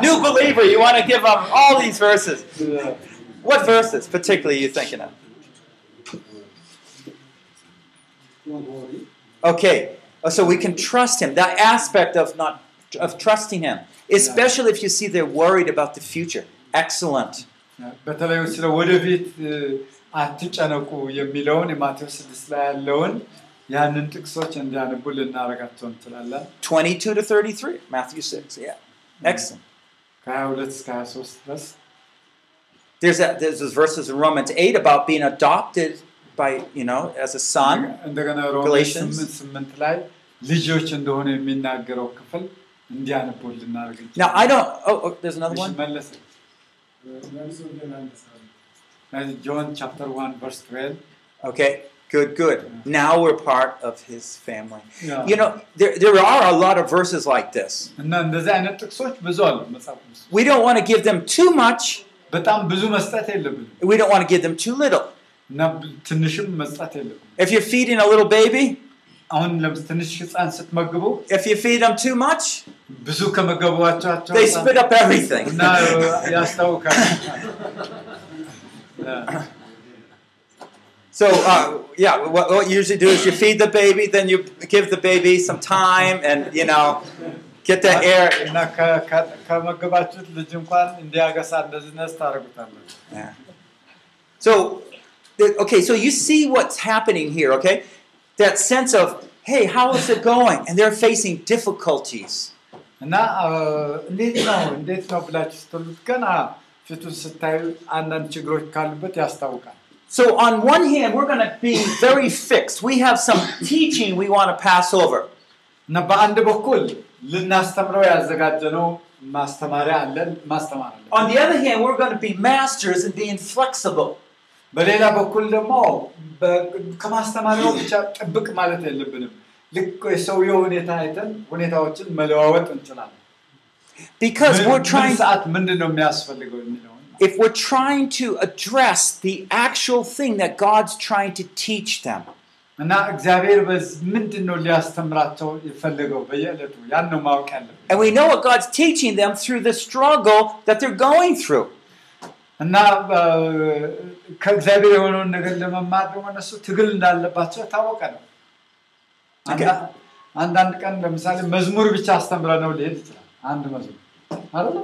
[0.00, 2.38] New believer, you want to give them all these verses.
[3.42, 5.12] What verses, particularly, you thinking of?
[8.46, 9.00] Don't worry.
[9.42, 9.76] Okay,
[10.24, 11.34] uh, so we can trust him.
[11.34, 12.54] That aspect of not
[13.00, 13.78] of trusting him,
[14.10, 16.44] especially if you see they're worried about the future.
[16.74, 17.34] Excellent.
[18.06, 19.52] በተለይ ስለ ወደፊት እ፣
[20.14, 20.88] አትጨነቁ
[21.18, 23.12] የሚለውን የማቴዎስ ስድስት ላይ ያለውን
[23.74, 28.58] ያንን ጥቅሶች እንዲያነቡ ልናደርጋቸው እንችላለን። 22 to 33, Matthew 6.
[28.66, 28.78] Yeah.
[29.20, 29.62] Excellent.
[30.26, 31.64] ከ22 እስከ 23 ድረስ
[33.02, 35.92] There's, a, there's those verses in Romans 8 about being adopted
[36.40, 37.78] by, you know, as a son.
[38.08, 39.14] እንደገና ሮሜ Galatians.
[39.16, 39.96] ስምንት ስምንት ላይ
[40.42, 42.44] ልጆች እንደሆነ የሚናገረው ክፍል
[42.96, 45.72] እንዲያነቡ ልናደርግ Now, I don't, oh, oh there's another one?
[45.82, 46.08] መለስ
[49.46, 50.94] ጆን ቻፕተር 1 ቨርስ 12
[51.50, 51.70] Okay,
[52.10, 52.58] good, good.
[52.94, 54.82] Now we're part of his family.
[55.02, 55.26] Yeah.
[55.30, 55.48] You know,
[55.80, 57.72] there, there are a lot of verses like this.
[58.02, 61.18] እና እንደዚህ አይነት ጥቅሶች ብዙ አሉ መጽሐፍ ቅዱስ ውስጥ። We don't want to give them
[61.36, 61.84] too much,
[62.32, 65.04] በጣም ብዙ መስጠት የለብንም we don't want to give them too little.
[65.50, 68.64] እና ብ- ትንሽም መስጠት የለብንም If you're feeding a little baby,
[69.30, 71.04] አሁን ለምስ ትንሽ ህፃን ስትመግቡ
[71.36, 72.44] if you feed them too much,
[73.08, 75.44] ብዙ ከመገቧቸው they spit up everything.
[75.54, 75.62] እና
[76.36, 77.00] ያስታውቃል
[81.16, 81.64] So, uh,
[81.98, 84.38] yeah, what, what you usually do is you feed the baby, then you
[84.68, 86.84] give the baby some time and, you know,
[87.64, 88.28] get that air.
[88.46, 93.32] እና ከ- ከ- ከመገባችሁት ልጅ እንኳን እንዲያገሳ እንደዚህ ነስ ታደርጉታለች Yeah.
[94.42, 94.52] So,
[95.38, 97.76] the- okay, so you see what's happening here, okay?
[98.38, 99.08] That sense of,
[99.52, 100.60] hey, how is it going?
[100.66, 102.34] And they're facing difficulties.
[103.04, 103.46] እና አ፣
[104.10, 106.24] እንዴት ነው እንዴት ነው ብላችሁ ስትሉት ገና
[106.88, 107.56] ፊቱን ስታዩ
[107.98, 109.75] አንዳንድ ችግሮች ካሉበት ያስታውቃል
[110.10, 112.78] So, on one hand, we're going to be very fixed.
[112.82, 115.20] We have some teaching we want to pass over.
[115.88, 116.80] እና በአንድ በኩል
[117.32, 118.86] ልናስተምረው ያዘጋጀነው
[119.36, 123.38] ማስተማሪያ አለን ማስተማር አለን On the other hand, we're going to be masters in being
[123.52, 124.10] flexible.
[124.74, 125.72] በሌላ በኩል ደግሞ
[126.42, 126.60] በ-
[127.02, 129.32] ከማስተማሪያው ብቻ ጥብቅ ማለት የለብንም
[129.72, 133.18] ልክ የሰውየው ሁኔታ አይተን ሁኔታዎችን መለዋወጥ እንችላለን
[134.20, 139.00] Because ምን- we're ምን trying, ሰዓት ምንድን ነው የሚያስፈልገው የሚለውን if we're trying to address
[139.20, 139.34] the
[139.66, 142.22] actual thing that God's trying to teach them.
[142.78, 148.26] እና እግዚአብሔር በዝ ምንድን ነው ሊያስተምራቸው የፈለገው በየዕለቱ ያን ነው ማወቅ ያለብን And we know
[148.32, 151.66] what God's teaching them through the struggle that they're going through.
[152.60, 152.74] እና
[153.14, 153.22] አ፣
[154.42, 158.20] ከእግዚአብሔር የሆነውን ነገር ለመማር ደግሞ እነሱ ትግል እንዳለባቸው የታወቀ ነው
[159.46, 159.78] አንዳ-
[160.34, 163.98] አንዳንድ ቀን ለምሳሌ መዝሙር ብቻ አስተምረ ነው ሊሄድ ይችላል አንድ መዝሙር
[164.56, 164.76] አይደለ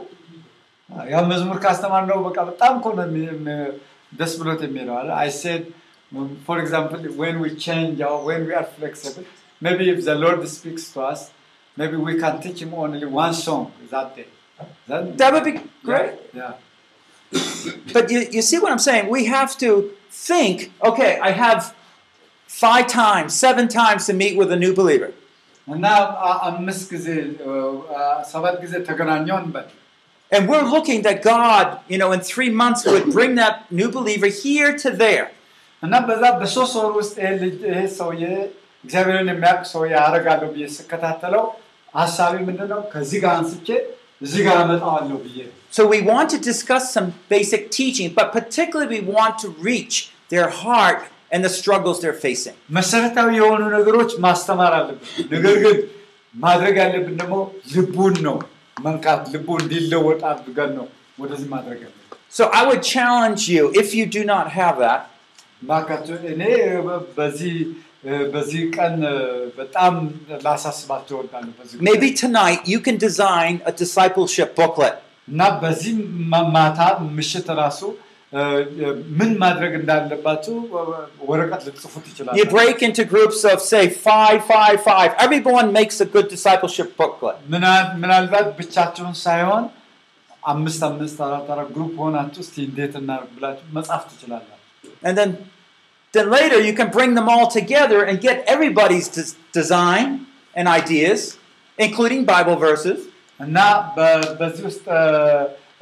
[1.11, 3.73] ያ መዝሙር ካስተማር ነው በቃ በጣም እኮ ነው የሚ- የሚ-
[4.13, 5.65] ደስ ብሎት የሚሄደው አለ አይ ሴድ
[6.47, 9.25] ፎር ኤግዛምፕል when we change or when we are flexible
[9.63, 11.23] maybe if the lord speaks to us
[11.77, 14.29] maybe we can teach him only one song that day
[14.89, 15.55] then That would be
[15.85, 16.13] great.
[16.35, 16.55] yeah.
[17.93, 19.09] But you, you see what I'm saying?
[19.09, 19.71] We have to
[20.21, 21.61] think okay, I have
[22.51, 25.11] five times, seven times to meet with a new believer.
[25.69, 25.87] እና
[26.27, 27.07] አ- አምስት ጊዜ
[27.95, 29.67] አ፣ ሰባት ጊዜ ተገናኘው እንበል
[30.33, 34.31] And we're looking that God, you know, in three months would bring that new believer
[34.45, 35.27] here to there.
[35.83, 38.23] እና በዛ በሶስት ወር ውስጥ ይሄ ልጅ ይሄ ሰውዬ
[38.85, 41.45] እግዚአብሔርን የሚያውቅ ሰውዬ አደርጋለሁ ብዬ ስከታተለው
[42.01, 43.69] ሀሳቢ ምንድን ነው ከዚህ ጋር አንስቼ
[44.25, 48.91] እዚህ ጋር አመጣዋለሁ ብዬ ነው። So we want to discuss some basic teaching, but particularly
[48.97, 49.97] we want to reach
[50.35, 51.01] their heart
[51.33, 52.57] and the struggles they're facing.
[52.79, 55.01] መሰረታዊ የሆኑ ነገሮች ማስተማር አለብን
[55.35, 55.77] ነገር ግን
[56.35, 57.37] ማድረግ ያለብን ደግሞ
[57.75, 58.37] ልቡን ነው
[62.30, 65.00] so I would challenge you if you do not have that.
[71.80, 74.94] Maybe tonight you can design a discipleship booklet.
[78.33, 80.55] እና በዚህ ማ- ማታ ምሽት ራሱ እ፣ ምን ማድረግ እንዳለባችሁ
[81.31, 85.15] ወረቀት ልጽፉ You ትችላላችሁ። break into groups of, say, five, five, five.
[85.19, 87.37] Everyone makes a good discipleship booklet.
[87.51, 89.65] ምና- ምናልባት ብቻችሁን ሳይሆን
[90.45, 94.55] አምስት አምስት አራት አራት ግሩፕ ሆናችሁ እስቲ እንዴት እናድርግ ብላችሁ መጻፍ ትችላላችሁ።
[95.05, 95.31] And then,
[96.15, 100.09] then later you can bring them all together and get everybody's des- design
[100.57, 101.21] and ideas,
[101.79, 102.99] including Bible verses.
[103.41, 103.59] እና
[103.97, 105.51] በ- በዚህ ውስጥ እ፣ መ-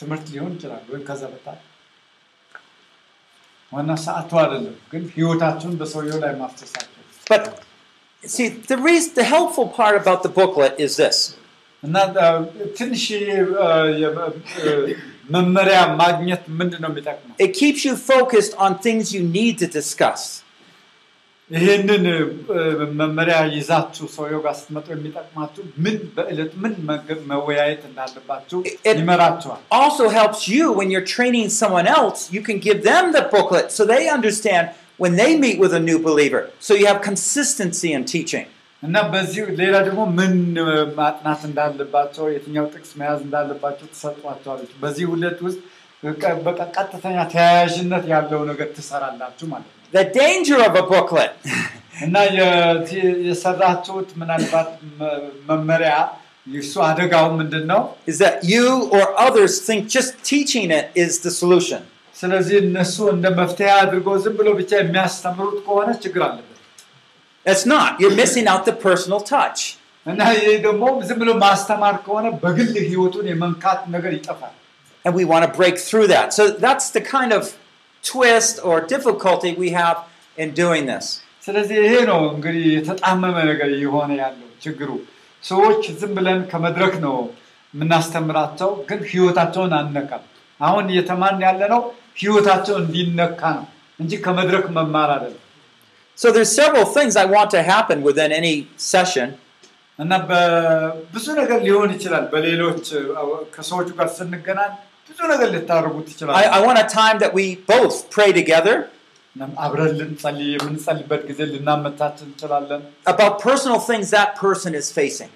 [0.00, 1.62] ትምህርት ሊሆን ይችላል ወይም ከዛ በታች
[3.72, 6.92] ዋና ሰዓቱ አይደለም ግን ህይወታችሁን በሰውየው ላይ ማፍሰሳቸው
[7.26, 7.44] But
[8.22, 11.16] see, the reason, the helpful part about the booklet is this.
[11.82, 12.28] እና እ፣
[12.78, 13.24] ትንሽ እ፣
[14.02, 14.12] የ-
[14.60, 14.70] እ፣
[15.34, 20.22] መመሪያ ማግኘት ምንድን ነው የሚጠቅመው It keeps you focused on things you need to discuss.
[21.50, 22.60] ይህንን እ፣
[23.00, 30.06] መመሪያ ይዛችሁ ሰውየው ጋር ስትመጡ የሚጠቅማችሁ ምን በዕለት ምን መገ- መወያየት እንዳለባችሁ It- ይመራችኋል Also
[30.16, 34.02] helps you when you're training someone else, you can give them the booklet so they
[34.16, 34.64] understand
[35.04, 36.42] when they meet with a new believer.
[36.60, 38.46] So you have consistency in teaching.
[38.82, 40.68] እና በዚህ ሌላ ደግሞ ምን እ፣
[40.98, 45.60] ማጥናት እንዳለባቸው የትኛው ጥቅስ መያዝ እንዳለባቸው ትሰጧቸዋለች በዚህ ሁለት ውስጥ
[46.02, 51.32] በቃ- በቃ ቀጥተኛ ተያያዥነት ያለው ነገር ትሰራላችሁ ማለት ነው The danger of a booklet
[52.06, 52.78] እና የ-
[53.28, 55.92] የሰራችሁት ምናልባት መ- መመሪያ
[56.60, 57.80] እሱ አደጋው ምንድን ነው
[58.12, 58.64] is that you
[58.96, 61.80] or others think just teaching it is the solution.
[62.16, 66.52] ስለዚህ እነሱ እንደ መፍትሄ አድርገው ዝም ብሎ ብቻ የሚያስተምሩት ከሆነ ችግር አለበት
[67.46, 67.90] It's not.
[68.00, 69.60] You're missing out the personal touch.
[70.06, 74.54] እና ይህ ደግሞ ዝም ብሎ ማስተማር ከሆነ በግል ህይወቱን የመንካት ነገር ይጠፋል
[75.04, 76.28] And we want to break through that.
[76.38, 77.42] So that's the kind of
[78.03, 79.97] twist or difficulty we have
[80.37, 81.07] in doing this.
[81.45, 84.89] ስለዚህ ይሄ ነው እንግዲህ የተጣመመ ነገር እየሆነ ያለው ችግሩ
[85.43, 87.15] ሰዎች ዝም ብለን ከመድረክ ነው
[87.73, 90.23] የምናስተምራቸው ግን ህይወታቸውን አንነካም
[90.59, 91.81] አሁን እየተማርን ያለ ነው
[92.21, 93.65] ህይወታቸው እንዲነካ ነው
[93.99, 95.39] እንጂ ከመድረክ መማር አይደለም
[96.17, 98.55] So there's several things I want to happen within any
[98.91, 99.27] session.
[99.99, 102.85] እና በብዙ ነገር ሊሆን ይችላል በሌሎች
[103.55, 104.90] ከሰዎቹ ጋር ስንገናኝ ብዙ
[106.35, 108.89] I, I want a time that we both pray together.
[113.05, 115.29] About personal things that person is facing.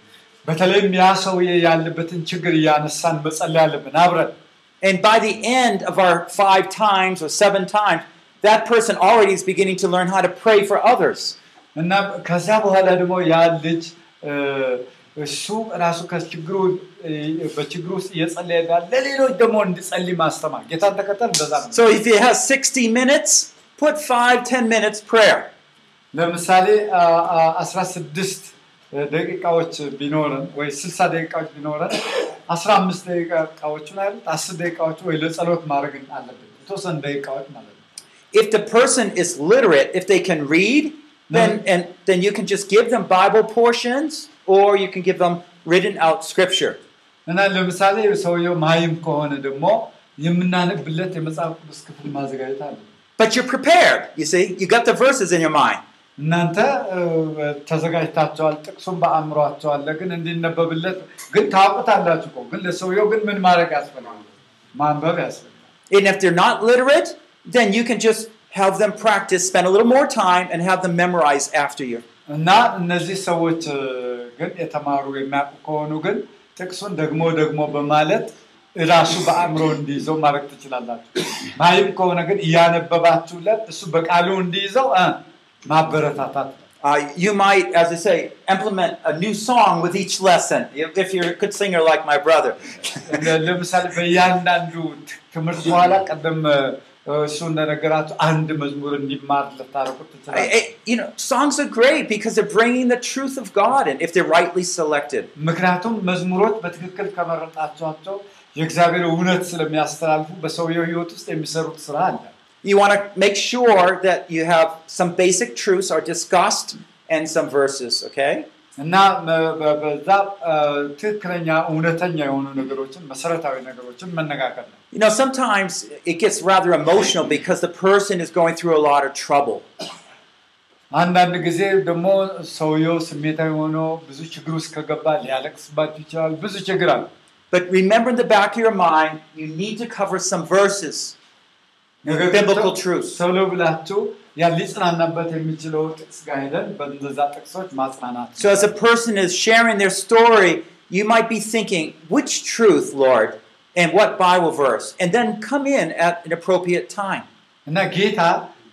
[4.84, 8.04] And by the end of our five times or seven times,
[8.42, 11.38] that person already is beginning to learn how to pray for others.
[15.15, 15.47] እና ከዛ በኋላ ደግሞ ያ ልጅ እ፣ እሱ
[15.85, 16.57] ራሱ ከችግሩ
[17.09, 17.13] እ፣
[17.57, 22.17] በችግሩ ውስጥ እየጸለየ እንዳለ ለሌሎች ደግሞ እንዲጸልይ ማስተማር ጌታን ተከተል እንደዛ ነው So if he
[22.27, 23.33] has 60 minutes,
[23.79, 25.41] put five, 10 minutes prayer.
[26.15, 26.67] ለምሳሌ
[27.01, 28.49] አ- አ- 16
[29.15, 31.93] ደቂቃዎች ቢኖረን ወይ 60 ደቂቃዎች ቢኖረን
[32.55, 37.79] 15 ደቂቃዎቹን አይደል 10 ደቂቃዎቹ ወይ ለጸሎት ማድረግ አለብን የተወሰኑ ደቂቃዎች ማለት ነው
[38.35, 40.85] If the person is literate, if they can read,
[41.31, 44.11] then, and, then you can just give them Bible portions
[44.49, 45.35] or you can give them
[45.67, 46.75] written out scripture.
[47.27, 49.65] እና ለምሳሌ ሰውየው ማይም ከሆነ ደግሞ
[50.25, 52.77] የምናነብለት የመጽሐፍ ቅዱስ ክፍል ማዘጋጀት አለ
[53.19, 54.43] But you're prepared, you see?
[54.61, 55.81] You got the verses in your mind.
[56.19, 56.59] እናንተ
[56.95, 57.01] እ፣
[57.69, 60.99] ተዘጋጅታቸዋል ጥቅሱን በአእምሯቸው አለ ግን እንዲነበብለት
[61.35, 64.19] ግን ታውቁታላችሁ እኮ ግን ለሰውየው ግን ምን ማድረግ ያስፈልጋል
[64.75, 65.57] ማንበብ ያስፈልጋል
[65.91, 67.09] And if they're not literate,
[67.47, 68.23] then you can just
[68.53, 72.01] have them practice, spend a little more time, and have them memorize after you.
[72.28, 72.50] እና
[72.80, 73.62] እነዚህ ሰዎች
[74.40, 76.18] ግን የተማሩ የሚያውቁ ከሆኑ ግን
[76.58, 78.26] ጥቅሱን ደግሞ ደግሞ በማለት
[78.76, 81.12] ራሱ በአእምሮ እንዲይዘው ማድረግ ትችላላችሁ።
[81.62, 84.90] ማይም ከሆነ ግን እያነበባችሁለት እሱ በቃሉ እንዲይዘው
[85.64, 90.68] ማበረታታት ነው። Uh, you might, as I say, implement a new song with each lesson.
[90.76, 92.52] If you're a good singer like my brother.
[97.05, 100.15] ለ- ለምሳሌ በእያንዳንዱ ት- ትምህርት በኋላ ቀደም እ፣ እሱ እንደነገራችሁ አንድ መዝሙር እንዲማር ልታደርጉት I-
[100.15, 103.99] ትችላላችሁ I- you know, songs are great because they're bringing the truth of God and
[104.07, 105.25] if they're rightly selected.
[105.51, 108.17] ምክንያቱም መዝሙሮች በትክክል ከመረጣቸዋቸው
[108.57, 112.19] የእግዚአብሔር እውነት ስለሚያስተላልፉ በሰውየው ህይወት ውስጥ የሚሰሩት ስራ አለ
[112.65, 114.69] You want to make sure that you have
[114.99, 116.71] some basic truths are discussed
[117.09, 118.33] and some verses, okay?
[118.79, 118.95] እና
[119.27, 120.09] መ- በ- በዛ
[120.51, 120.53] እ፣
[121.01, 125.73] ትክክለኛ እውነተኛ የሆኑ ነገሮችን መሰረታዊ ነገሮችን መነጋገር ነው You know, sometimes
[126.11, 129.59] it gets rather emotional because the person is going through a lot of trouble.
[130.93, 132.07] አንዳንድ ጊዜ ደግሞ
[132.55, 133.77] ሰውየው ስሜታዊ ሆኖ
[134.09, 137.05] ብዙ ችግር ውስጥ ከገባ ሊያለቅስባችሁ ይችላል ብዙ ችግር አለ
[137.53, 140.97] But remember in the back of your mind, you need to cover some verses,
[142.05, 143.09] ነገር ግን biblical truths.
[143.21, 144.01] ቶሎ ብላችሁ
[144.37, 149.77] ያ ሊጽናናበት የሚችለው ጥቅስ ጋር ሄደን በእንደዛ ጥቅሶች ማጽናናት So as a person is sharing
[149.83, 150.53] their story,
[150.91, 153.29] you might be thinking, which truth, Lord,
[153.77, 154.87] and what Bible verse?
[155.03, 157.25] And then come in at an appropriate time.
[157.67, 158.21] እና ጌታ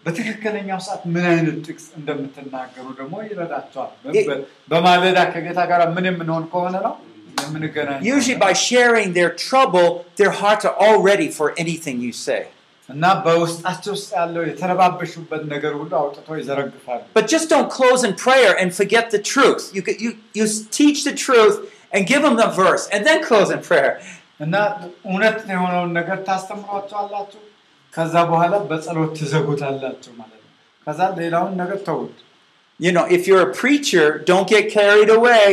[0.06, 4.40] በትክክለኛው ሰዓት ምን አይነት ጥቅስ እንደምትናገሩ ደግሞ ይረዳቸዋል በ- በ-
[4.72, 6.94] በማለዳ ከጌታ ጋር ምን የምንሆን ከሆነ ነው
[7.42, 9.90] የምንገናኝ Usually by sharing their trouble,
[10.22, 12.42] their hearts are all ready for anything you say.
[12.90, 18.52] እና በውስጣቸው ውስጥ ያለው የተረባበሹበት ነገር ሁሉ አውጥተው ይዘረግፋሉ። But just don't close in prayer
[18.62, 19.64] and forget the truth.
[19.76, 20.46] You, could- you, you
[20.80, 21.56] teach the truth
[21.94, 23.92] and give them the verse and then close in prayer.
[24.46, 24.56] እና
[25.10, 27.42] እውነት የሆነውን ነገር ታስተምሯቸዋላችሁ፣
[27.94, 30.52] ከዛ በኋላ በጸሎት ትዘጉታላችሁ ማለት ነው።
[30.88, 32.16] ከዛ ሌላውን ነገር ተውት
[32.80, 35.46] You know, if you're a preacher, don't get carried away.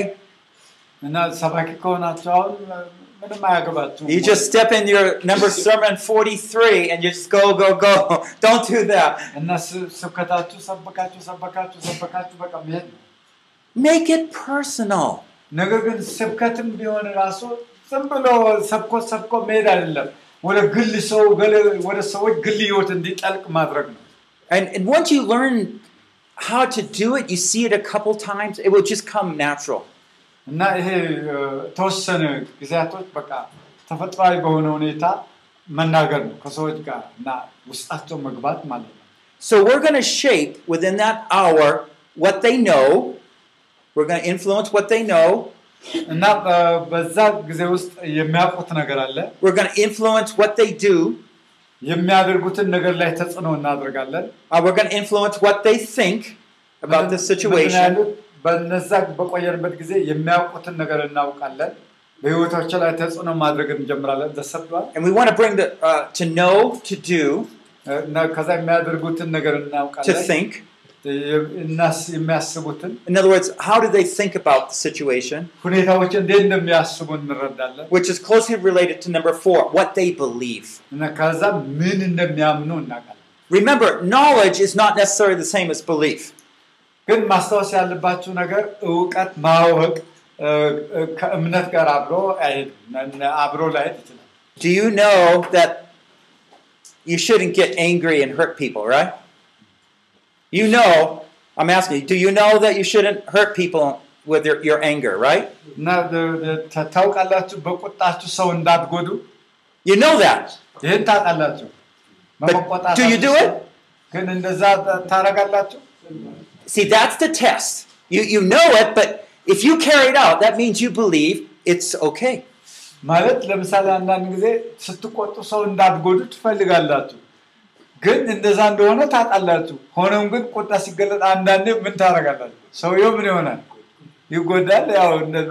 [1.02, 2.97] እና ሰባኪ ከሆናችሁ አሁን ምንም አያገባችሁ።
[4.07, 8.25] you just step in your number sermon 43 and you just go, go, go.
[8.39, 9.19] Don't do that.
[13.75, 15.23] Make it personal.
[24.49, 25.81] And, and once you learn
[26.35, 29.85] how to do it, you see it a couple times, it will just come natural.
[30.48, 30.88] እና ይሄ
[31.30, 31.36] እ፣
[31.78, 32.22] ተወሰነ
[32.60, 33.30] ጊዜያቶች በቃ
[33.90, 35.04] ተፈጥሯዊ በሆነ ሁኔታ
[35.68, 37.28] መናገር ነው ከሰዎች ጋር እና
[37.70, 39.00] ውስጣቸው መግባት ማለት ነው።
[39.42, 41.68] So we're going to shape within that hour
[42.16, 42.86] what they know.
[43.96, 45.28] We're going to influence what they know.
[46.12, 46.56] እና እ፣
[46.90, 47.16] በዛ
[47.48, 47.88] ጊዜ ውስጥ
[48.18, 50.96] የሚያውቁት ነገር አለ። We're going to influence what they do.
[51.82, 56.20] የሚያደርጉትን ነገር ላይ ተጽዕኖ እናደርጋለን። Uh, we're going to influence what they think
[56.82, 57.90] about the ምንድን situation.
[58.38, 61.72] ያሉት በነዛ በቆየንበት ጊዜ የሚያውቁትን ነገር እናውቃለን።
[62.22, 66.54] በህይወታቸው ላይ ተጽዕኖ ማድረግ እንጀምራለን። ተሰብሏል And we want to bring the uh, to know,
[66.90, 67.24] to do,
[68.06, 70.50] እና ከዛ የሚያደርጉትን ነገር to እናውቃለን። think.
[71.62, 75.40] እናስ የሚያስቡትን In other words, how do they think about the situation?
[75.64, 80.68] ሁኔታዎች እንዴት እንደሚያስቡ እንረዳለን። Which is closely related to number four, what they believe.
[80.94, 81.42] እና ከዛ
[81.80, 86.22] ምን እንደሚያምኑ እናውቃለን። Remember, knowledge is not necessarily the same as belief.
[87.08, 89.94] ግን ማስታወስ ያለባችሁ ነገር እውቀት ማወቅ
[90.38, 90.48] እ፣
[90.96, 92.12] እ፣ ከእምነት ጋር አብሮ
[92.44, 94.20] አይሄድም፣ እና አብሮ ላይሄድ ይችላል።
[94.56, 95.18] Do you know
[95.54, 95.70] that
[97.06, 99.10] you shouldn't get angry and hurt people, right?
[100.52, 100.90] You know,
[101.56, 103.86] I'm asking you, do you know that you shouldn't hurt people
[104.26, 105.44] with your, your anger, right?
[105.78, 109.08] እና ደ- ደ- ታ- ታውቃላችሁ በቁጣችሁ ሰው እንዳትጎዱ
[109.86, 110.44] You know that.
[110.84, 111.68] ይህን ታውቃላችሁ።
[112.40, 113.52] But በመቆጣታችሁ do you do ሰው- it?
[116.68, 116.70] ግን እንደዛ ታ- ታደርጋላችሁ?
[116.74, 117.72] See, that's the test.
[118.10, 119.08] You, you know it, but
[119.46, 121.36] if you carry it out, that means you believe
[121.66, 122.34] it's okay.
[123.02, 124.46] ማለት ለምሳሌ አንዳንድ ጊዜ
[124.84, 127.18] ስትቆጡ ሰው እንዳትጎዱ ትፈልጋላችሁ፣
[128.02, 132.58] ግን እንደዛ እንደሆነ ታውቃላችሁ። ሆኖም ግን ቁጣ ሲገለጥ አንዳንዴ ምን ታደርጋላችሁ?
[132.80, 133.60] ሰውየው ምን ይሆናል?
[134.30, 135.44] ይጎዳል። ያው እንደ-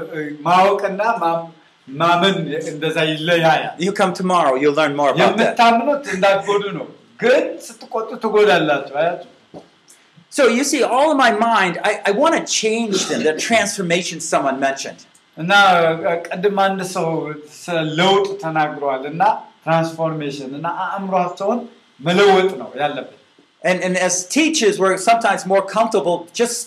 [0.47, 1.49] ማወቅና ማም-
[1.87, 2.35] ማመን
[2.73, 5.45] እንደዛ ይለያያል። You come tomorrow, you'll learn more about that.
[5.45, 6.87] የምታምኑት እንዳትጎዱ ነው፣
[7.23, 9.29] ግን ስትቆጡ ትጎዳላችሁ። አያችሁ?
[10.31, 14.17] So you see, all in my mind, I, I want to change them, the transformation
[14.33, 15.01] someone mentioned.
[15.37, 15.51] እና
[16.33, 17.07] ቅድም አንድ ሰው
[17.61, 19.21] ስለ ለውጥ ተናግሯል እና
[19.65, 21.59] ትራንስፎርሜሽን እና አእምሯቸውን
[22.07, 23.19] መለወጥ ነው ያለብን።
[23.69, 26.57] And, and as teachers, we're sometimes more comfortable just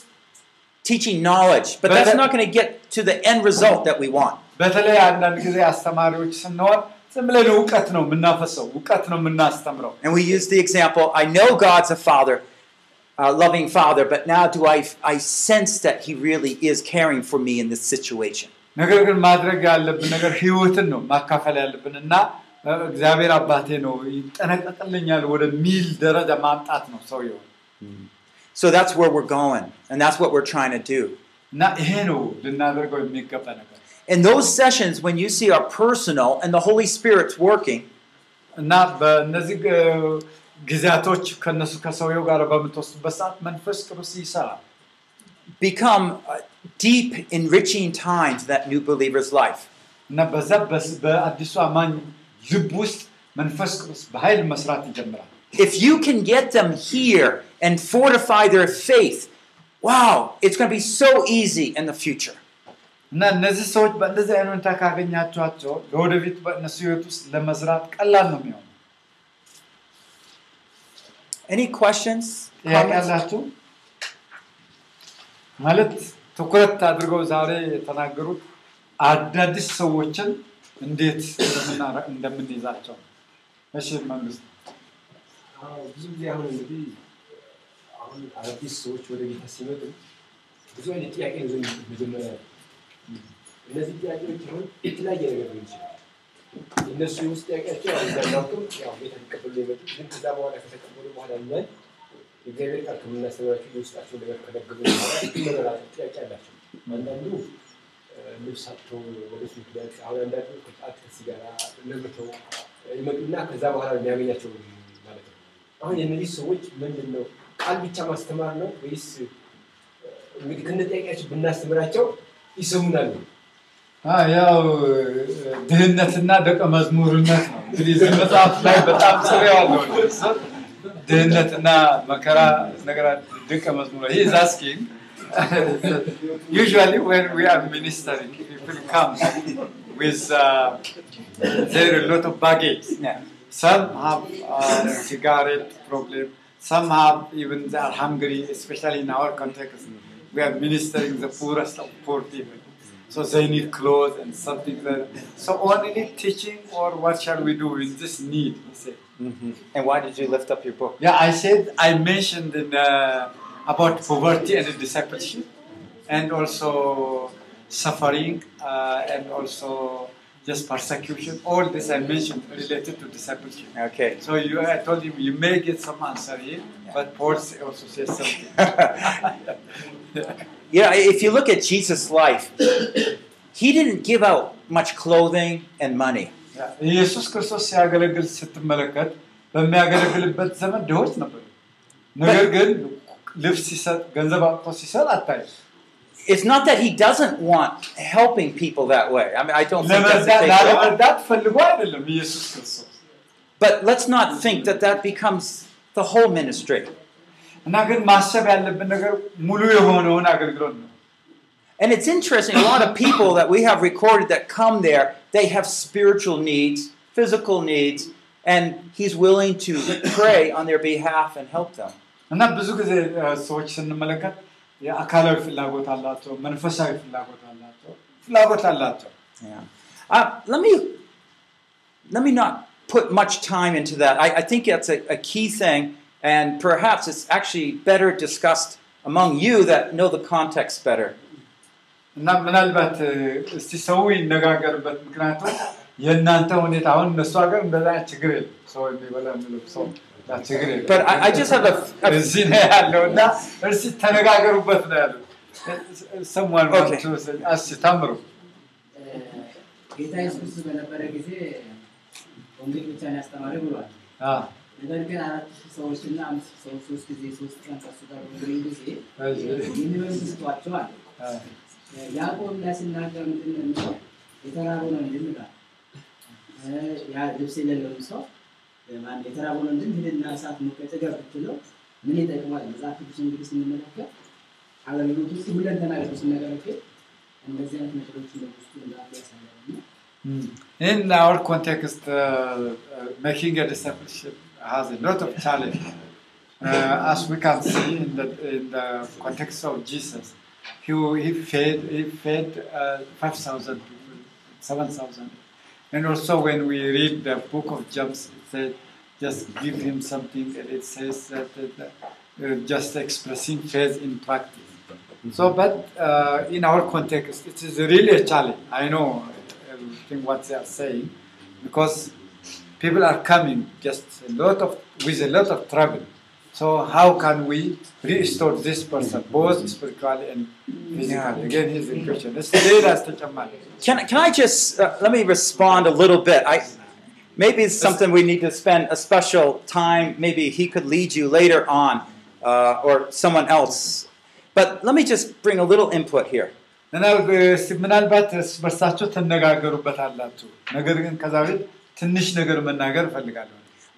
[0.84, 3.99] teaching knowledge, but But that's that- not going to get to the end result that
[4.03, 4.36] we want.
[4.61, 6.78] በተለይ አንዳንድ ጊዜ አስተማሪዎች ስንሆን
[7.14, 11.49] ዝም ብለን እውቀት ነው የምናፈሰው፣ እውቀት ነው የምናስተምረው። And we use the example I know
[11.68, 12.36] God's a father,
[13.20, 14.78] a loving father, but now do I,
[15.12, 15.14] I
[15.47, 18.49] sense that He really is caring for me in this situation.
[18.76, 22.12] ነገር ግን ማድረግ ያለብን ነገር ህይወትን ነው ማካፈል ያለብን እና
[22.66, 27.40] እ፣ እግዚአብሔር አባቴ ነው ይጠነቀቅልኛል ወደሚል ደረጃ ማምጣት ነው ሰውየው
[28.57, 31.01] So that's where we're going, and that's what we're trying to do.
[31.53, 33.72] እና ይሄ ነው ልናደርገው የሚገባ ነገር
[34.09, 37.80] In those sessions, when you see are personal and the Holy Spirit's working,
[38.57, 40.18] እና በእነዚህ ግ-
[40.61, 44.61] ጊዜያቶች ከነሱ ከሰውየው ጋር በምትወስዱበት ሰዓት መንፈስ ቅዱስ ይሰራል
[45.61, 46.38] become uh,
[46.78, 49.61] deep, enriching times in that new believer's life.
[50.11, 51.92] እና በዛ በስ- በአዲሱ አማኝ
[52.44, 53.01] ልብ ውስጥ
[53.36, 57.30] መንፈስ ቅዱስ በኃይል መስራት ይጀምራል If you can get them here
[57.66, 59.20] and fortify their faith,
[59.82, 62.36] wow, it's going to be so easy in the future.
[63.12, 68.62] እና እነዚህ ሰዎች በእንደዚህ አይነት ሁኔታ ካገኛቸኋቸው ለወደፊት በእነሱ ህይወት ውስጥ ለመዝራት ቀላል ነው የሚሆነው
[71.52, 72.26] Any questions?
[72.66, 73.39] ያላችሁ
[75.60, 75.91] ማለት
[76.38, 78.41] ትኩረት አድርገው ዛሬ የተናገሩት
[78.99, 80.30] አዳዲስ ሰዎችን
[80.82, 81.22] እንዴት
[82.12, 83.08] እንደምንይዛቸው ነው።
[83.74, 84.43] እሺ መንግስት
[85.62, 86.84] አዎ፣ ብዙ ጊዜ አሁን እንግዲህ
[87.99, 89.82] አሁን አዳዲስ ሰዎች ወደ ጌታ ሲመጡ
[90.70, 91.58] ብዙ አይነት ጥያቄ ነው
[91.91, 92.32] መጀመሪያ
[93.68, 95.88] እነዚህ ጥያቄዎች አሁን የተለያየ ነገር ሊሆን ይችላል።
[96.86, 100.90] የእነሱ የውስጥ ጥያቄያቸው ያው ነው የመጡት። ግን ከዛ በኋላ ከተቀበሉ
[101.38, 101.65] እኛን
[102.45, 106.53] የእግዚአብሔር ቃል ከምናስተምራቸው የውስጣቸው ነገር ነገር አለ፣ ጥያቄ አላቸው።
[106.91, 107.26] አንዳንዱ
[108.09, 109.01] እ፣ ልብስ አጥተው
[109.32, 111.43] ወደ ሱ ምክንያት አሁን አንዳንዱ ከጫት ከሲጋራ
[111.89, 112.28] ለምተው
[112.95, 114.51] ይመጡና ከዛ በኋላ የሚያገኛቸው
[115.82, 117.24] አሁን የእነዚህ ሰዎች ምንድን ነው
[117.61, 119.05] ቃል ብቻ ማስተማር ነው ወይስ
[120.39, 122.05] እንግዲህ ከነጠያቂያቸው ብናስተምራቸው
[122.57, 123.09] ይሰሙናል?
[124.05, 124.61] አ፣ ያው
[125.69, 129.82] ድህነትና ደቀ መዝሙርነት ነው እንግዲህ መጽሐፍ ላይ በጣም ጽሬ ያለው
[131.09, 131.68] ድህነትና
[132.11, 132.38] መከራ
[132.88, 133.07] ነገር
[133.51, 134.80] ደቀ መዝሙር ይህ is asking
[136.62, 139.14] usually when we are ministering people come
[140.01, 140.68] with uh,
[141.74, 143.20] there a lot of baggage Yeah.
[143.62, 144.22] some have
[144.57, 146.26] uh, cigarette problem
[146.70, 149.82] some have even they are hungry especially in our context
[150.34, 152.61] we are ministering the poorest of poor people
[153.14, 155.24] so they need clothes and something like that.
[155.44, 155.92] So only
[156.22, 158.55] teaching or what shall we do in this need?
[158.68, 158.97] He said.
[159.22, 159.53] Mhm.
[159.76, 160.93] And why did you lift up your book?
[160.99, 163.30] Yeah, I said I mentioned in, uh,
[163.74, 165.45] about poverty and discipleship,
[166.15, 166.69] and also
[167.69, 169.69] suffering, uh, and also
[170.49, 171.34] just persecution.
[171.45, 173.67] All this I mentioned related to discipleship.
[173.89, 174.11] Okay.
[174.26, 176.61] So you, I told him you may get some answer here,
[176.95, 177.36] but Paul
[177.67, 178.47] also says something.
[180.72, 182.49] Yeah, if you look at Jesus' life,
[183.53, 186.32] he didn't give out much clothing and money.
[186.88, 189.11] ኢየሱስ ክርስቶስ ሲያገለግል ስትመለከት
[189.55, 191.42] በሚያገለግልበት ዘመን ድሆች ነበሩ።
[192.16, 192.68] ነገር ግን
[193.44, 195.40] ልብስ ሲሰጥ ገንዘብ አውጥቶ ሲሰጥ አታይ።
[196.18, 197.74] It's not that he doesn't want
[198.14, 199.26] helping people that way.
[199.38, 200.51] I mean, I don't think that's the ለመርዳት case.
[200.51, 200.66] at all.
[200.66, 202.92] ላለመርዳት ፈልጎ አይደለም ኢየሱስ ክርስቶስ
[203.61, 205.44] But let's not think that that becomes
[205.97, 206.80] the whole ministry.
[207.66, 209.12] እና ግን ማሰብ ያለብን ነገር
[209.49, 210.89] ሙሉ የሆነውን አገልግሎት ነው።
[211.80, 215.05] And it's interesting, a lot of people that we have recorded that come there,
[215.36, 216.80] they have spiritual needs,
[217.16, 218.03] physical needs,
[218.47, 219.74] and he's willing to
[220.18, 221.92] pray on their behalf and help them.
[222.30, 224.36] እና ብዙ ጊዜ እ፣ ሰዎች ስንመለከት
[224.80, 227.92] የአካላዊ ፍላጎት አላቸው፣ መንፈሳዊ ፍላጎት አላቸው፣
[228.26, 229.11] ፍላጎት አላቸው።
[229.51, 229.62] Yeah.
[230.16, 230.72] Uh, let me
[232.11, 232.53] let me not
[232.88, 234.14] put much time into that.
[234.24, 235.82] I, I think that's a, a key thing,
[236.22, 238.72] and perhaps it's actually better discussed
[239.05, 241.09] among you that know the context better.
[242.18, 242.95] እና ምናልባት
[243.57, 245.53] እስቲ ሰው ይነጋገርበት። ምክንያቱም
[246.05, 249.86] የእናንተ ሁኔታ አሁን እነሱ ሀገር እንደዛ ችግር የለም። ሰው የሚበላ የሚለብሰው
[250.43, 253.20] ችግር የለም። But I, I just have a, a እዚህ ነው ያለው እና
[253.70, 255.22] እስቲ ተነጋገሩበት ነው ያለው።
[256.28, 256.68] ሰሟን.
[257.53, 258.12] እስቲ ታምሩ
[259.95, 261.30] ጌታ ኢየሱስ በነበረ ጊዜ
[262.59, 263.88] ወንጌል ብቻ ነው ያስተማረ ብሏል።
[264.82, 268.22] ነገር ግን አራት ሺህ ሰዎችና አምስት ሰዎች ሶስት ጊዜ ሶስት ቀን ከሱ ጋር
[268.62, 268.84] ጊዜ
[269.26, 269.41] እሺ፣
[269.80, 270.88] የሚበሉ ስጧቸዋል።
[271.22, 271.28] አ፣
[272.16, 273.94] ያዕቆብ ላይ ሲናገር ምንድን ነው የሚለው?
[274.44, 275.51] የተራበውን ወንድም ይላል
[276.64, 276.70] እ፣
[277.12, 278.20] ያ ልብስ የሌለውን ሰው
[278.88, 281.57] እ፣ ማነው የተራበውን ወንድም ሂድና እሳት ሙቀት ጥገብ ብትለው
[282.03, 282.62] ምን ይጠቅማል?
[282.70, 284.11] መጽሐፍ ቅዱስ እንግዲህ ስንመለከት
[284.86, 286.51] አገልግሎቱ ውስጥ ሁለንተና ቅዱስ ነገር
[287.44, 289.82] እንደዚህ አይነት ነገሮች በውስጡ እንዳሉ ያሳያል እና
[290.86, 292.70] In our context, uh, uh,
[293.20, 294.34] making a discipleship
[294.64, 295.78] has a lot of challenge.
[296.61, 296.72] Uh,
[297.11, 298.86] as we can see in the, in the
[299.18, 300.26] context of Jesus,
[300.82, 304.18] he, he fed, he fed uh, 5,000 people,
[304.59, 305.30] 7,000.
[305.91, 308.76] And also when we read the book of James, it said,
[309.20, 314.59] just give him something, and it says that, uh, just expressing faith in practice.
[315.32, 318.57] So, but uh, in our context, it is really a challenge.
[318.72, 319.24] I know
[319.72, 321.12] everything what they are saying,
[321.62, 322.12] because
[322.80, 326.03] people are coming just a lot of with a lot of trouble.
[326.53, 330.40] So how can we restore this person, both spiritually and
[330.97, 331.42] physically?
[331.42, 332.34] Again, here's the question.
[332.34, 333.51] Let's say that's the Jamal.
[333.82, 336.44] Can, can I just uh, let me respond a little bit?
[336.47, 336.66] I
[337.36, 340.14] maybe it's something we need to spend a special time.
[340.18, 342.01] Maybe he could lead you later on,
[342.42, 344.09] uh, or someone else.
[344.55, 346.49] But let me just bring a little input here.
[346.97, 347.07] እና
[347.59, 351.62] እስቲ ምናልባት እርስ በርሳችሁ ትነጋገሩበታላችሁ። ነገር ግን ከዛ በፊት
[352.01, 353.59] ትንሽ ነገር መናገር እፈልጋለሁ።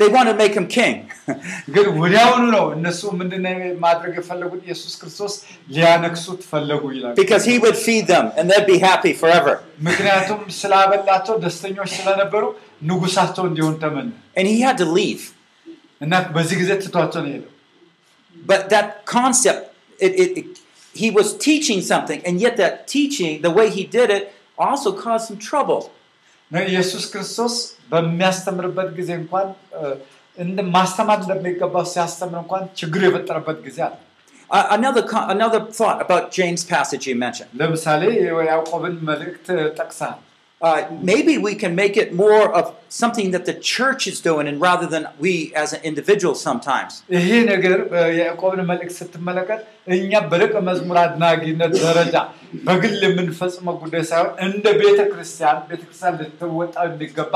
[0.00, 0.96] They wanted to make him king.
[1.74, 4.60] ግን ወዲያውኑ ነው እነሱ ምንድነው ማድረግ የፈለጉት?
[4.68, 5.32] ኢየሱስ ክርስቶስ
[5.74, 9.54] ሊያነክሱት ፈለጉ ይላል። because he would feed them and they'd be happy forever.
[9.88, 12.42] ምክንያቱም ስላበላቸው ደስተኞች ስለነበሩ
[12.90, 15.22] ንጉሳቸው እንዲሆን ተመኘ And he had to leave.
[16.04, 17.52] እና በዚህ ጊዜ ትቷቸው ነው የሄደው።
[18.52, 19.62] But that concept,
[20.06, 20.46] it, it, it,
[20.94, 24.24] he was teaching something, and yet that teaching, the way he did it,
[24.66, 25.82] also caused some trouble.
[26.51, 27.53] ኢየሱስ ክርስቶስ
[27.91, 29.47] በሚያስተምርበት ጊዜ እንኳን
[30.75, 33.95] ማስተማር እንደሚገባው ሲያስተምር እንኳን ችግር የፈጠረበት ጊዜ አለ።
[34.49, 37.51] Uh, another, another thought about James' passage you mentioned.
[37.61, 39.47] ለምሳሌ የያዕቆብን መልእክት
[39.79, 40.19] ጠቅሰሃል።
[40.60, 40.80] uh,
[41.10, 44.86] maybe we can make it more of something that the church is doing, and rather
[44.86, 45.32] than we
[45.62, 46.92] as an individual sometimes.
[47.16, 47.78] ይሄ ነገር
[48.18, 49.60] የያዕቆብን መልእክት ስትመለከት
[49.96, 52.14] እኛ በደቀ መዝሙር አድናጊነት ደረጃ
[52.68, 57.34] በግል የምንፈጽመው ጉዳይ ሳይሆን እንደ ቤተ ክርስቲያን ቤተ ክርስቲያን ልትወጣ የሚገባ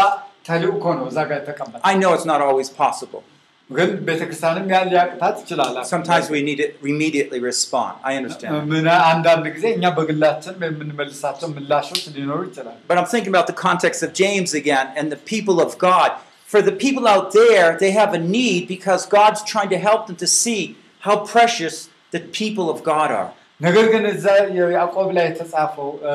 [0.49, 3.23] ተልእኮ ነው እዛ ጋር የተቀመጠ I know it's not always possible.
[3.71, 7.93] ግን ቤተ ክርስቲያንም ያን ሊያቅታት ይችላል Sometimes we need to immediately respond.
[8.11, 8.53] I understand.
[8.73, 14.03] ምን አንዳንድ ጊዜ እኛ በግላችን የምንመልሳቸው ምላሾች ሊኖሩ ይችላል But I'm thinking about the context
[14.07, 16.11] of James again and the people of God.
[16.53, 20.17] For the people out there, they have a need because God's trying to help them
[20.17, 20.61] to see
[21.03, 21.77] how precious
[22.13, 23.31] the people of God are.
[23.61, 24.25] ነገር ግን እዛ
[24.77, 26.13] ያዕቆብ ላይ የተጻፈው እ፣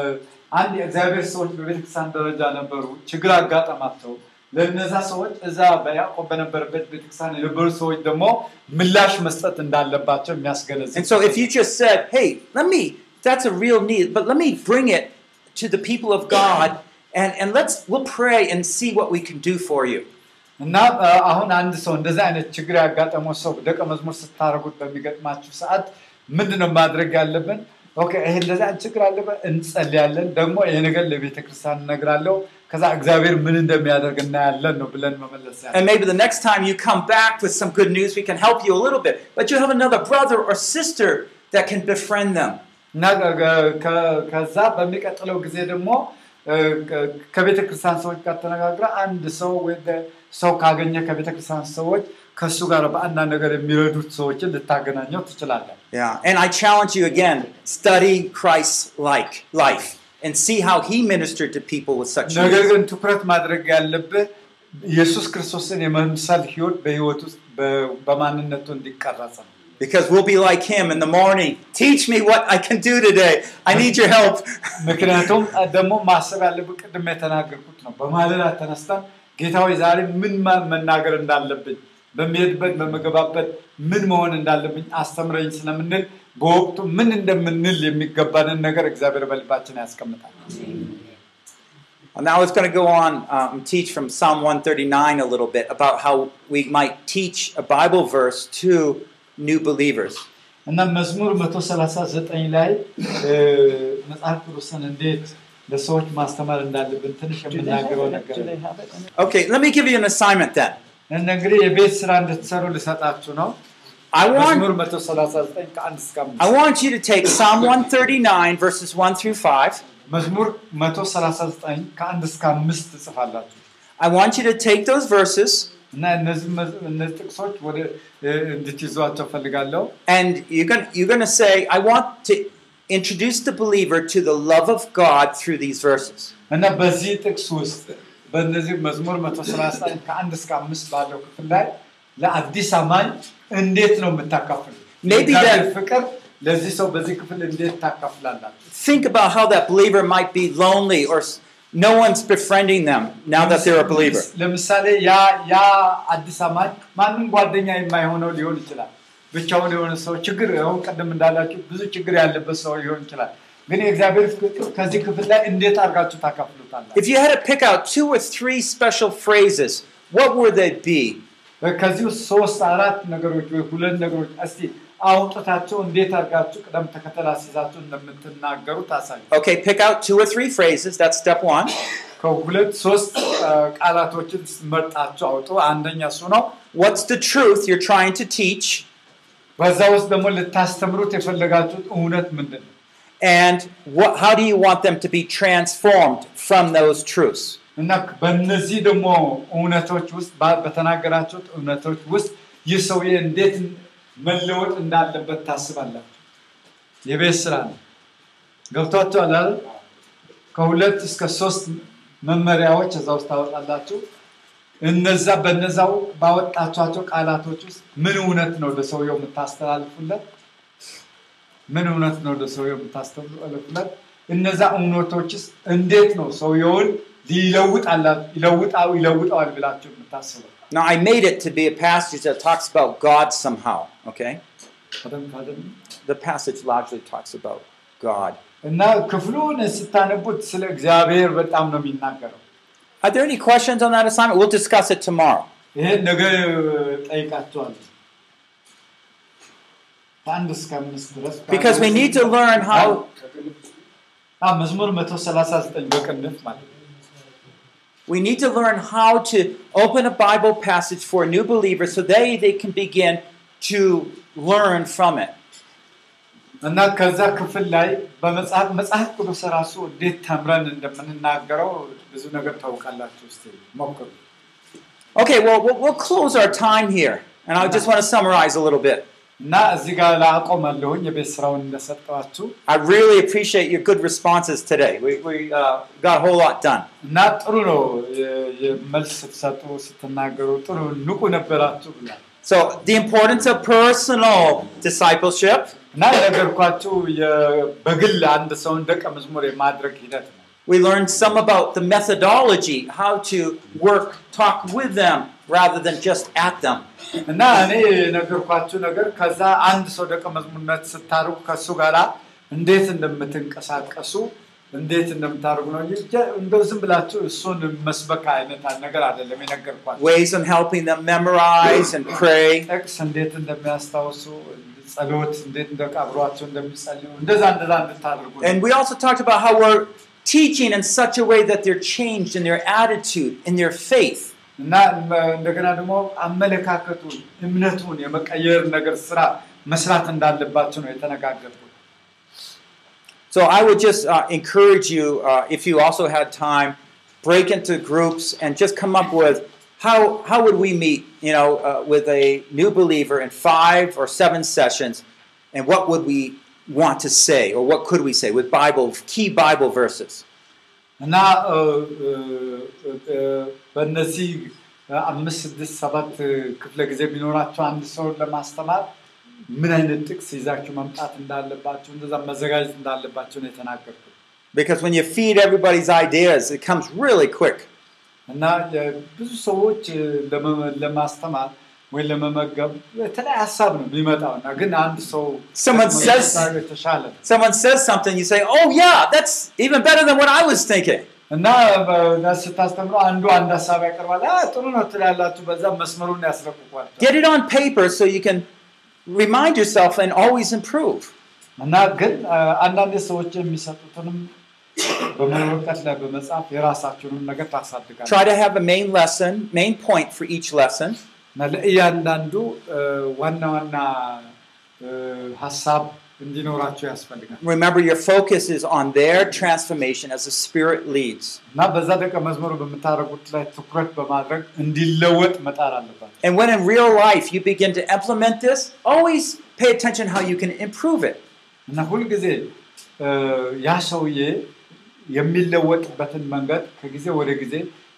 [0.51, 4.13] አንድ የእግዚአብሔር ሰዎች በቤተክርስቲያን ደረጃ ነበሩ ችግር አጋጠማቸው
[4.53, 8.23] ለእነዛ ሰዎች እዛ በያዕቆብ በነበረበት ቤተክርስቲያን የነበሩ ሰዎች ደግሞ
[8.79, 12.27] ምላሽ መስጠት እንዳለባቸው የሚያስገነዝብ And so if you just said, hey,
[12.57, 12.81] let me,
[13.23, 15.05] that's a real need, but let me bring it
[15.57, 16.69] to the people of God
[17.13, 20.01] and, and let's, we'll pray and see what we can do for you.
[20.59, 25.85] እና እ፣ አሁን አንድ ሰው እንደዚህ አይነት ችግር ያጋጠመው ሰው ደቀ መዝሙር ስታደርጉት በሚገጥማችሁ ሰዓት
[26.29, 27.59] ምንድን ነው ማድረግ ያለብን?
[27.97, 32.35] ኦኬ ይሄ እንደዚህ አይነት ችግር አለበት፣ እንጸልያለን። ደግሞ ይሄ ነገር ለቤተ ክርስቲያን እነግራለሁ፣
[32.73, 36.75] ከዛ እግዚአብሔር ምን እንደሚያደርግ እናያለን ነው ብለን መመለስ ያለ And maybe the next time you
[36.87, 39.15] come back with some good news, we can help you a little bit.
[39.37, 41.09] But you have another brother or sister
[41.53, 42.51] that can befriend them.
[42.95, 43.03] እና
[43.41, 43.49] ከ-
[43.83, 45.89] ከ- ከዛ በሚቀጥለው ጊዜ ደግሞ
[46.45, 46.55] እ፣
[46.89, 47.01] ከ-
[47.35, 50.03] ከቤተ ክርስቲያን ሰዎች ጋር ተነጋግረ አንድ ሰው ወይ ደ-
[50.39, 52.03] ሰው ካገኘ ከቤተ ክርስቲያን ሰዎች
[52.39, 56.13] ከእሱ ጋር በአንዳንድ ነገር የሚረዱት ሰዎችን ልታገናኘው ትችላለን። Yeah.
[56.29, 57.39] And I challenge you again
[57.77, 58.79] study Christ's
[59.09, 59.33] like
[59.63, 59.87] life
[60.23, 62.71] and see how he ministered to people with such ነገር needs.
[62.71, 64.25] ግን ትኩረት ማድረግ ያለብህ
[64.73, 69.49] ኢየሱስ ክርስቶስን የመምሰል ህይወት በህይወት ውስጥ በ- በማንነቱ እንዲቀረጽ ነው።
[69.81, 71.51] Because we'll be like him in the morning.
[71.73, 73.33] Teach me what I can do today.
[73.65, 74.35] I need your help.
[74.89, 75.43] ምክንያቱም
[75.75, 79.01] ደግሞ ማሰብ ያለብህ ቅድም የተናገርኩት ነው። በማለዳ ተነስተን
[79.39, 81.77] ጌታ ሆይ ዛሬ ምን ማ- መናገር እንዳለብኝ
[82.15, 83.47] በሚሄድበት በምገባበት
[83.89, 86.03] ምን መሆን እንዳለብኝ አስተምረኝ ስለምንል
[86.37, 90.33] በወቅቱ ምን እንደምንል የሚገባንን ነገር እግዚአብሔር በልባችን ያስቀምጣል።
[92.15, 95.25] And now I was going to go on um, and teach from Psalm 139 a
[95.25, 96.13] little bit about how
[96.49, 98.73] we might teach a Bible verse to
[99.37, 100.15] new believers.
[100.67, 102.71] እና መዝሙር 139 ላይ
[103.25, 103.35] እ፣
[104.09, 105.23] መጽሐፍ ቅዱስን እንዴት
[105.69, 108.91] ለሰዎች ማስተማር እንዳለብን ትንሽ የምናገረው ነገር Do they ነው። have it?
[108.95, 109.13] in it?
[109.25, 110.73] Okay, let me give you an assignment then.
[111.13, 113.49] እና እንግዲህ የቤት ስራ እንድትሰሩ ልሰጣችሁ ነው።
[114.13, 118.91] I መዝሙር want, 139 ከአንድ እስከ አምስት I want you to take Psalm 139, verses
[119.01, 119.81] 1 through 5.
[120.15, 120.47] መዝሙር
[120.83, 123.57] 139 ከአንድ እስከ አምስት ትጽፋላችሁ
[123.99, 125.51] I want you to take those verses
[125.95, 127.77] እና እነዚህ መዝ- እነዚህ ጥቅሶች ወደ
[128.23, 129.83] እ፣ እንድትይዟቸው ፈልጋለሁ።
[130.17, 132.35] and you're going you're going to say, I want to
[132.89, 136.19] introduce the believer to the love of God through these verses.
[136.55, 137.85] እና በዚህ ጥቅስ ውስጥ
[138.34, 141.64] በእነዚህ መዝሙር 139 ከአንድ እስከ አምስት ባለው ክፍል ላይ
[142.18, 143.06] ለአዲስ አማኝ
[143.60, 144.72] እንዴት ነው የምታካፍሉ?
[145.76, 146.02] ፍቅር
[146.46, 148.64] ለዚህ ሰው በዚህ ክፍል እንዴት ታካፍላላችሁ?
[148.86, 151.20] Think about how that believer might be lonely or
[151.72, 154.22] no one's befriending them now that they're a believer.
[154.42, 155.12] ለምሳሌ ያ
[155.52, 155.62] ያ
[156.14, 156.70] አዲስ አማኝ
[157.00, 158.90] ማንም ጓደኛ የማይሆነው ሊሆን ይችላል።
[159.32, 163.32] ብቻውን የሆነ ሰው ችግር አሁን ቀደም እንዳላችሁ ብዙ ችግር ያለበት ሰው ሊሆን ይችላል።
[163.69, 166.95] ግን የእግዚአብሔር ፍቅር ከዚህ ክፍል ላይ እንዴት አድርጋችሁ ታካፍሉታላችሁ?
[167.01, 169.73] If you had to pick out two or three special phrases,
[170.11, 171.01] what would they be?
[171.61, 174.59] ከዚህ ውስጥ ሶስት አራት ነገሮች ወይ ሁለት ነገሮች እስቲ
[175.09, 180.93] አውጥታቸው እንዴት አድርጋችሁ ቅደም ተከተል አስይዛችሁ እንደምትናገሩ ታሳዩ። Okay, pick out two or three phrases.
[181.01, 181.67] That's step one.
[182.21, 183.13] ከሁለት ሶስት
[183.47, 184.41] አ፣ ቃላቶችን
[184.73, 186.41] መርጣችሁ አውጡ። አንደኛ እሱ ነው።
[186.81, 188.67] What's the truth you're trying to teach?
[189.59, 192.72] በዛ ውስጥ ደግሞ ልታስተምሩት የፈለጋችሁት እውነት ምንድን ነው?
[193.23, 193.59] And
[193.97, 197.43] what, how do you want them to be transformed from those truths?
[197.77, 197.91] እና
[198.21, 199.07] በእነዚህ ደግሞ
[199.57, 202.29] እውነቶች ውስጥ ባ- በተናገራችሁት እውነቶች ውስጥ
[202.65, 203.55] ይህ ሰውዬ እንዴት
[204.17, 206.15] መለወጥ እንዳለበት ታስባላችሁ።
[207.05, 207.77] የቤት ስራ ነው።
[208.71, 209.53] ገብቷችኋል አይደል?
[210.55, 211.63] ከሁለት እስከ ሶስት
[212.23, 213.99] መመሪያዎች እዛ ውስጥ ታወጣላችሁ።
[214.81, 215.91] እነዛ በነዛው
[216.21, 220.23] ባወጣችኋቸው ቃላቶች ውስጥ ምን እውነት ነው ወደ ሰውየው የምታስተላልፉለት?
[221.69, 223.89] ምን እውነት ነው ወደ ሰውየው የምታስተላልፉለት?
[224.29, 225.43] እነዛ እውነቶችስ
[225.75, 226.87] እንዴት ነው ሰውየውን
[227.31, 230.49] ሊለውጣላ- ይለውጣው ይለውጠዋል ብላችሁ የምታስበው?
[230.71, 234.33] Now, I made it to be a passage that talks about God somehow, okay?
[234.99, 235.59] ቀደም ቀደም
[236.07, 237.61] The passage largely talks about
[238.01, 238.33] God.
[238.63, 242.39] እና ክፍሉን ስታነቡት ስለ እግዚአብሔር በጣም ነው የሚናገረው።
[243.03, 244.37] Are there any questions on that assignment?
[244.39, 245.45] We'll discuss it tomorrow.
[245.75, 246.21] ይሄን ነገ
[247.09, 247.83] ጠይቃቸዋለሁ።
[251.49, 252.85] Because we need to learn how
[254.41, 256.75] አ፣ መዝሙር 139 በቅንፍ ማለት ነው።
[258.07, 259.39] We need to learn how to
[259.75, 263.15] open a Bible passage for a new believer so they, they can begin
[263.61, 263.81] to
[264.51, 265.33] learn from it.
[266.69, 267.89] እና ከዛ ክፍል ላይ
[268.21, 271.69] በመጽሐፍ መጽሐፍ ቅዱስ ራሱ እንዴት ተምረን እንደምንናገረው
[272.13, 273.41] ብዙ ነገር ታውቃላችሁ። ስ
[273.81, 274.07] ሞክሩ።
[275.15, 277.15] Okay, well, we'll, we'll close our time here,
[277.47, 278.99] and I just want to summarize a little bit.
[279.39, 284.93] እና እዚህ ጋር ላቆማለሁኝ የቤት ስራውን እንደሰጠዋችሁ I really appreciate your good responses today.
[285.05, 285.75] We, we uh,
[286.05, 286.81] got a whole lot done.
[287.07, 287.81] እና ጥሩ ነው
[288.19, 290.77] የ- የመልስ ስትሰጡ ስትናገሩ ጥሩ
[291.09, 292.19] ንቁ ነበራችሁ ብላል
[292.51, 292.57] So,
[292.89, 294.43] the importance of personal
[294.85, 295.61] discipleship,
[295.95, 300.35] እና የነገርኳችሁ የ- በግል አንድ ሰውን ደቀ መዝሙር የማድረግ ሂደት ነው።
[300.67, 303.39] we learned some about the methodology, how to
[303.87, 304.09] work,
[304.39, 306.79] talk with them rather than just at them.
[307.31, 307.71] እና እኔ
[308.01, 311.95] የነገርኳችሁ ነገር ከዛ አንድ ሰው ደቀ መዝሙርነት ስታርጉ ከእሱ ጋር
[312.51, 314.13] እንዴት እንደምትንቀሳቀሱ
[314.73, 320.31] እንዴት እንደምታደርጉ ነው እንጂ ጀ- እንደው ዝም ብላችሁ እሱን መስበክ አይነት ነገር አይደለም የነገርኳችሁ። Ways
[320.39, 322.49] of helping them memorize and pray.
[322.71, 324.23] ጥቅስ እንዴት እንደሚያስታውሱ
[324.93, 329.81] ጸሎት እንዴት እንደቀብሯቸው እንደሚጸልዩ እንደዛ እንደዛ እንድታደርጉ ነው። And we also talked about how we're
[330.25, 334.23] teaching in such a way that they're changed in their attitude, in their faith.
[334.63, 334.73] እና
[335.37, 335.93] እንደገና ደግሞ
[336.25, 337.15] አመለካከቱን
[337.47, 339.19] እምነቱን የመቀየር ነገር ስራ
[339.73, 341.65] መስራት እንዳለባቸው ነው የተነጋገርኩት።
[343.31, 346.69] So I would just uh, encourage you, uh, if you also had time,
[347.23, 349.37] break into groups and just come up with
[349.79, 354.07] how, how would we meet, you know, uh, with a new believer in five or
[354.07, 355.03] seven sessions,
[355.53, 356.35] and what would we
[356.67, 360.25] want to say, or what could we say with Bible, key Bible verses?
[361.00, 361.14] እና
[363.74, 364.30] በእነዚህ
[365.10, 366.10] አምስት ስድስት ሰባት
[366.62, 368.82] ክፍለ ጊዜ የሚኖራቸው አንድ ሰውን ለማስተማር
[369.60, 374.10] ምን አይነት ጥቅስ ይዛችሁ መምጣት እንዳለባቸው እንደዛ መዘጋጀት እንዳለባቸው ነው የተናገርኩት።
[374.54, 377.58] Because when you feed everybody's ideas, it comes really quick.
[378.28, 378.42] እና
[379.18, 379.82] ብዙ ሰዎች
[380.82, 381.48] ለማስተማር
[381.93, 385.23] ወይ ለመመገብ የተለያየ ሀሳብ ነው የሚመጣው እና ግን አንድ ሰው
[385.65, 389.33] Someone says- የተሻለ ነው። Someone says something, you say, oh, yeah, that's
[389.65, 391.01] even better than what I was thinking.
[391.31, 391.47] እና
[391.87, 397.27] በ- ስታስተምረው አንዱ አንድ ሀሳብ ያቀርባል። "አ፣ ጥሩ ነው ትላላችሁ። በዛ መስመሩን ያስረቅቋቸዋል። Get it
[397.33, 398.37] on paper so you can
[399.07, 401.01] remind yourself and always improve.
[401.57, 404.17] እና ግን አ፣ አንዳንድ ሰዎች የሚሰጡትንም
[405.19, 410.25] በመወቀት ላይ በመጽሐፍ የራሳችሁንም ነገር ታሳድጋል Try to have a main lesson, main point for
[410.35, 410.91] each lesson.
[411.35, 412.33] እና ለእያንዳንዱ
[412.75, 412.81] አ፣
[413.21, 413.75] ዋና ዋና
[414.81, 414.91] አ፣
[415.43, 415.83] ሀሳብ
[416.25, 421.27] እንዲኖራቸው ያስፈልጋል Remember, your focus is on their transformation as the Spirit leads.
[421.51, 426.91] እና በዛ ደቀ መዝሙር በምታደርጉት ላይ ትኩረት በማድረግ እንዲለወጥ መጣር አለባቸው። And when in real
[427.05, 428.61] life you begin to implement this,
[428.93, 429.25] always
[429.61, 431.17] pay attention how you can improve it.
[431.67, 432.25] እና ሁልጊዜ
[432.99, 433.09] አ፣
[433.67, 434.19] ያ ሰውዬ
[435.09, 437.82] የሚለወጥበትን መንገድ ከጊዜ ወደ ጊዜ እያሻሻላችሁ መሄድ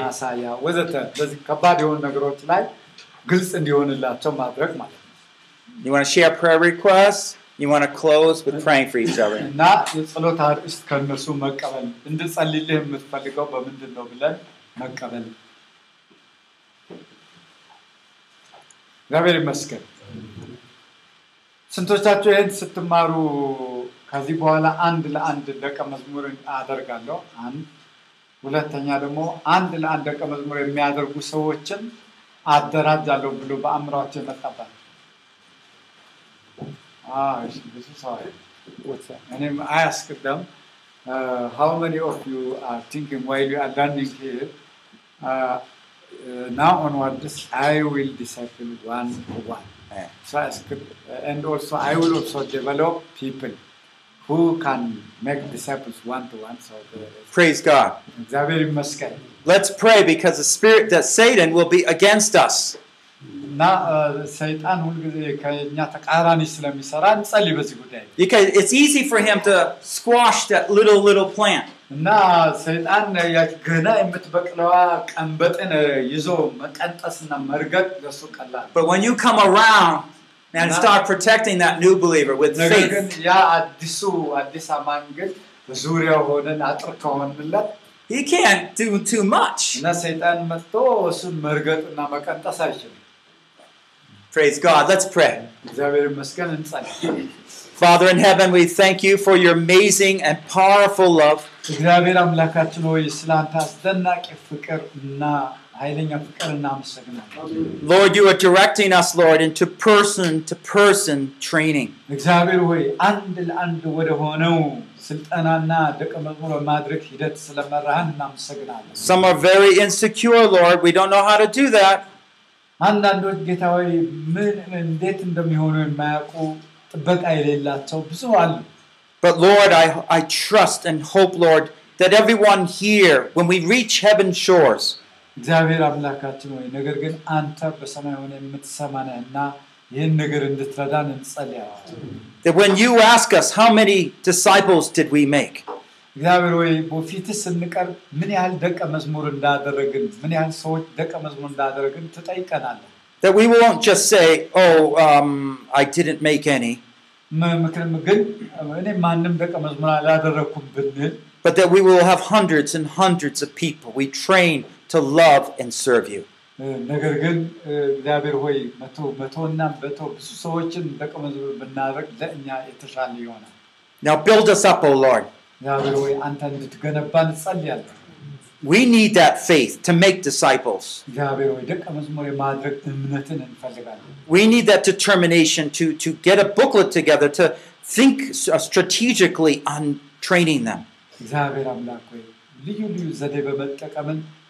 [0.00, 2.62] ማሳያ ወዘተ። በዚህ ከባድ የሆኑ ነገሮች ላይ
[3.26, 5.06] ግልጽ እንዲሆንላቸው ማድረግ ማለት ነው።
[5.84, 7.26] You want to share prayer requests?
[7.58, 9.38] You want to close with praying for each other.
[9.44, 9.62] እና
[9.96, 14.36] የጸሎት አርእስት ከእነሱ መቀበል እንድጸልይልህ የምትፈልገው በምንድን ነው ብለን
[14.82, 15.24] መቀበል።
[19.02, 19.84] እግዚአብሔር ይመስገን።
[21.72, 23.12] ስንቶቻችሁ ይህን ስትማሩ
[24.10, 26.24] ከዚህ በኋላ አንድ ለአንድ ደቀ መዝሙር
[26.54, 27.16] አደርጋለሁ?
[27.44, 27.60] አንድ
[28.45, 29.19] ሁለተኛ ደግሞ
[29.55, 31.83] አንድ ለአንድ ደቀ መዝሙር የሚያደርጉ ሰዎችን
[32.45, 34.71] አደራጃለሁ ብሎ በአእምሯቸው የመጣባት
[37.17, 37.33] Ah,
[37.73, 38.13] ብዙ ሰው
[40.25, 40.39] them,
[41.05, 44.47] uh, how many of you are thinking while you are learning here,
[45.21, 45.59] uh,
[46.27, 47.35] uh, now onwards,
[47.71, 49.67] I will disciple one to one.
[50.29, 53.53] So I uh, and also I will also develop people
[54.28, 54.80] who can
[55.22, 56.58] make disciples one to one.
[56.60, 57.90] So the- Praise God.
[58.22, 59.14] እግዚአብሔር ይመስገን
[59.46, 62.56] Let's pray because the spirit that Satan will be against us.
[63.48, 63.62] እና
[63.94, 69.54] uh, ሰይጣን ሁልጊዜ ከኛ ተቃራኒ ስለሚሰራ እንጸልይ በዚህ ጉዳይ Because it's easy for him to
[69.96, 71.66] squash that little, little plant.
[71.96, 72.08] እና
[72.64, 73.04] ሰይጣን
[73.36, 74.72] ያች ገና የምትበቅለዋ
[75.12, 75.72] ቀንበጥን
[76.12, 76.28] ይዞ
[76.62, 79.96] መቀንጠስና መርገጥ ለሱ ቀላል ነው። But when you come around
[80.55, 82.91] and start protecting that new believer with faith.
[88.07, 89.81] He can't do too much.
[94.31, 94.87] Praise God.
[94.89, 95.47] Let's pray.
[97.75, 101.47] Father in heaven, we thank you for your amazing and powerful love.
[105.80, 108.92] እግዚአብሔር አምላካችን ሆይ ስለ አንተ አስደናቂ ፍቅር እና ኃይለኛ ፍቅር እናመሰግናለን። Lord, you are directing
[108.92, 111.88] us, Lord, into person to person training.
[112.16, 114.56] እግዚአብሔር ሆይ አንድ ለአንድ ወደ ሆነው
[115.06, 120.76] ስልጠናና ደቀ መዝሙር በማድረግ ሂደት ስለመራህን እናመሰግናለን። Some are very insecure, Lord.
[120.86, 121.98] We don't know how to do that.
[122.80, 123.88] አንዳንዶች ጌታ ሆይ
[124.34, 124.54] ምን
[124.84, 126.34] እንዴት እንደሚሆኑ የማያውቁ
[126.92, 128.52] ጥበቃ የሌላቸው ብዙ አሉ።
[129.22, 129.86] But Lord, I,
[130.16, 131.64] I trust and hope, Lord,
[132.00, 134.84] that everyone here, when we reach heaven's shores,
[135.36, 139.36] እግዚአብሔር አምላካችን ሆይ ነገር ግን አንተ በሰማይ ሆነ የምትሰማን እና
[139.90, 142.00] ይህን ነገር እንድትረዳን እንጸልያለን።
[142.44, 143.96] that when you ask us, how many
[144.28, 145.56] disciples did we make?
[146.16, 147.90] እግዚአብሔር ሆይ በፊትህ ስንቀርብ
[148.20, 152.86] ምን ያህል ደቀ መዝሙር እንዳደረግን ምን ያህል ሰዎች ደቀ መዝሙር እንዳደረግን ትጠይቀናለህ።
[153.22, 154.26] That we won't just say,
[154.62, 154.76] oh,
[155.06, 155.30] um,
[155.80, 156.72] I didn't make any,
[157.30, 158.20] ም- ምክንያቱም ግን
[158.80, 161.12] እኔ ማንም ደቀ መዝሙር አላደረግኩም ብንል
[161.44, 164.56] but that we will have hundreds and hundreds of people we train
[164.94, 166.22] to love and serve you.
[166.58, 167.36] እ፣ ነገር ግን
[167.68, 173.54] እ፣ እግዚአብሔር ሆይ መቶ መቶና መቶ ብዙ ሰዎችን ደቀ መዝሙር ብናደርግ ለእኛ የተሻለ ይሆናል።
[174.02, 175.24] Now build us up, O Lord.
[175.60, 177.96] እግዚአብሔር ሆይ አንተ እንድትገነባ እንጸልያለን።
[178.62, 180.84] We need that faith to make disciples.
[181.10, 186.48] እግዚአብሔር ሆይ ደቀ መዝሙር የማድረግ እምነትን እንፈልጋለን። We need that determination to, to get a
[186.58, 187.44] booklet together to
[187.96, 189.82] think s- uh, strategically on
[190.28, 190.80] training them.
[191.20, 192.22] እግዚአብሔር አምላክ ሆይ
[192.66, 194.18] ልዩ ልዩ ዘዴ በመጠቀምን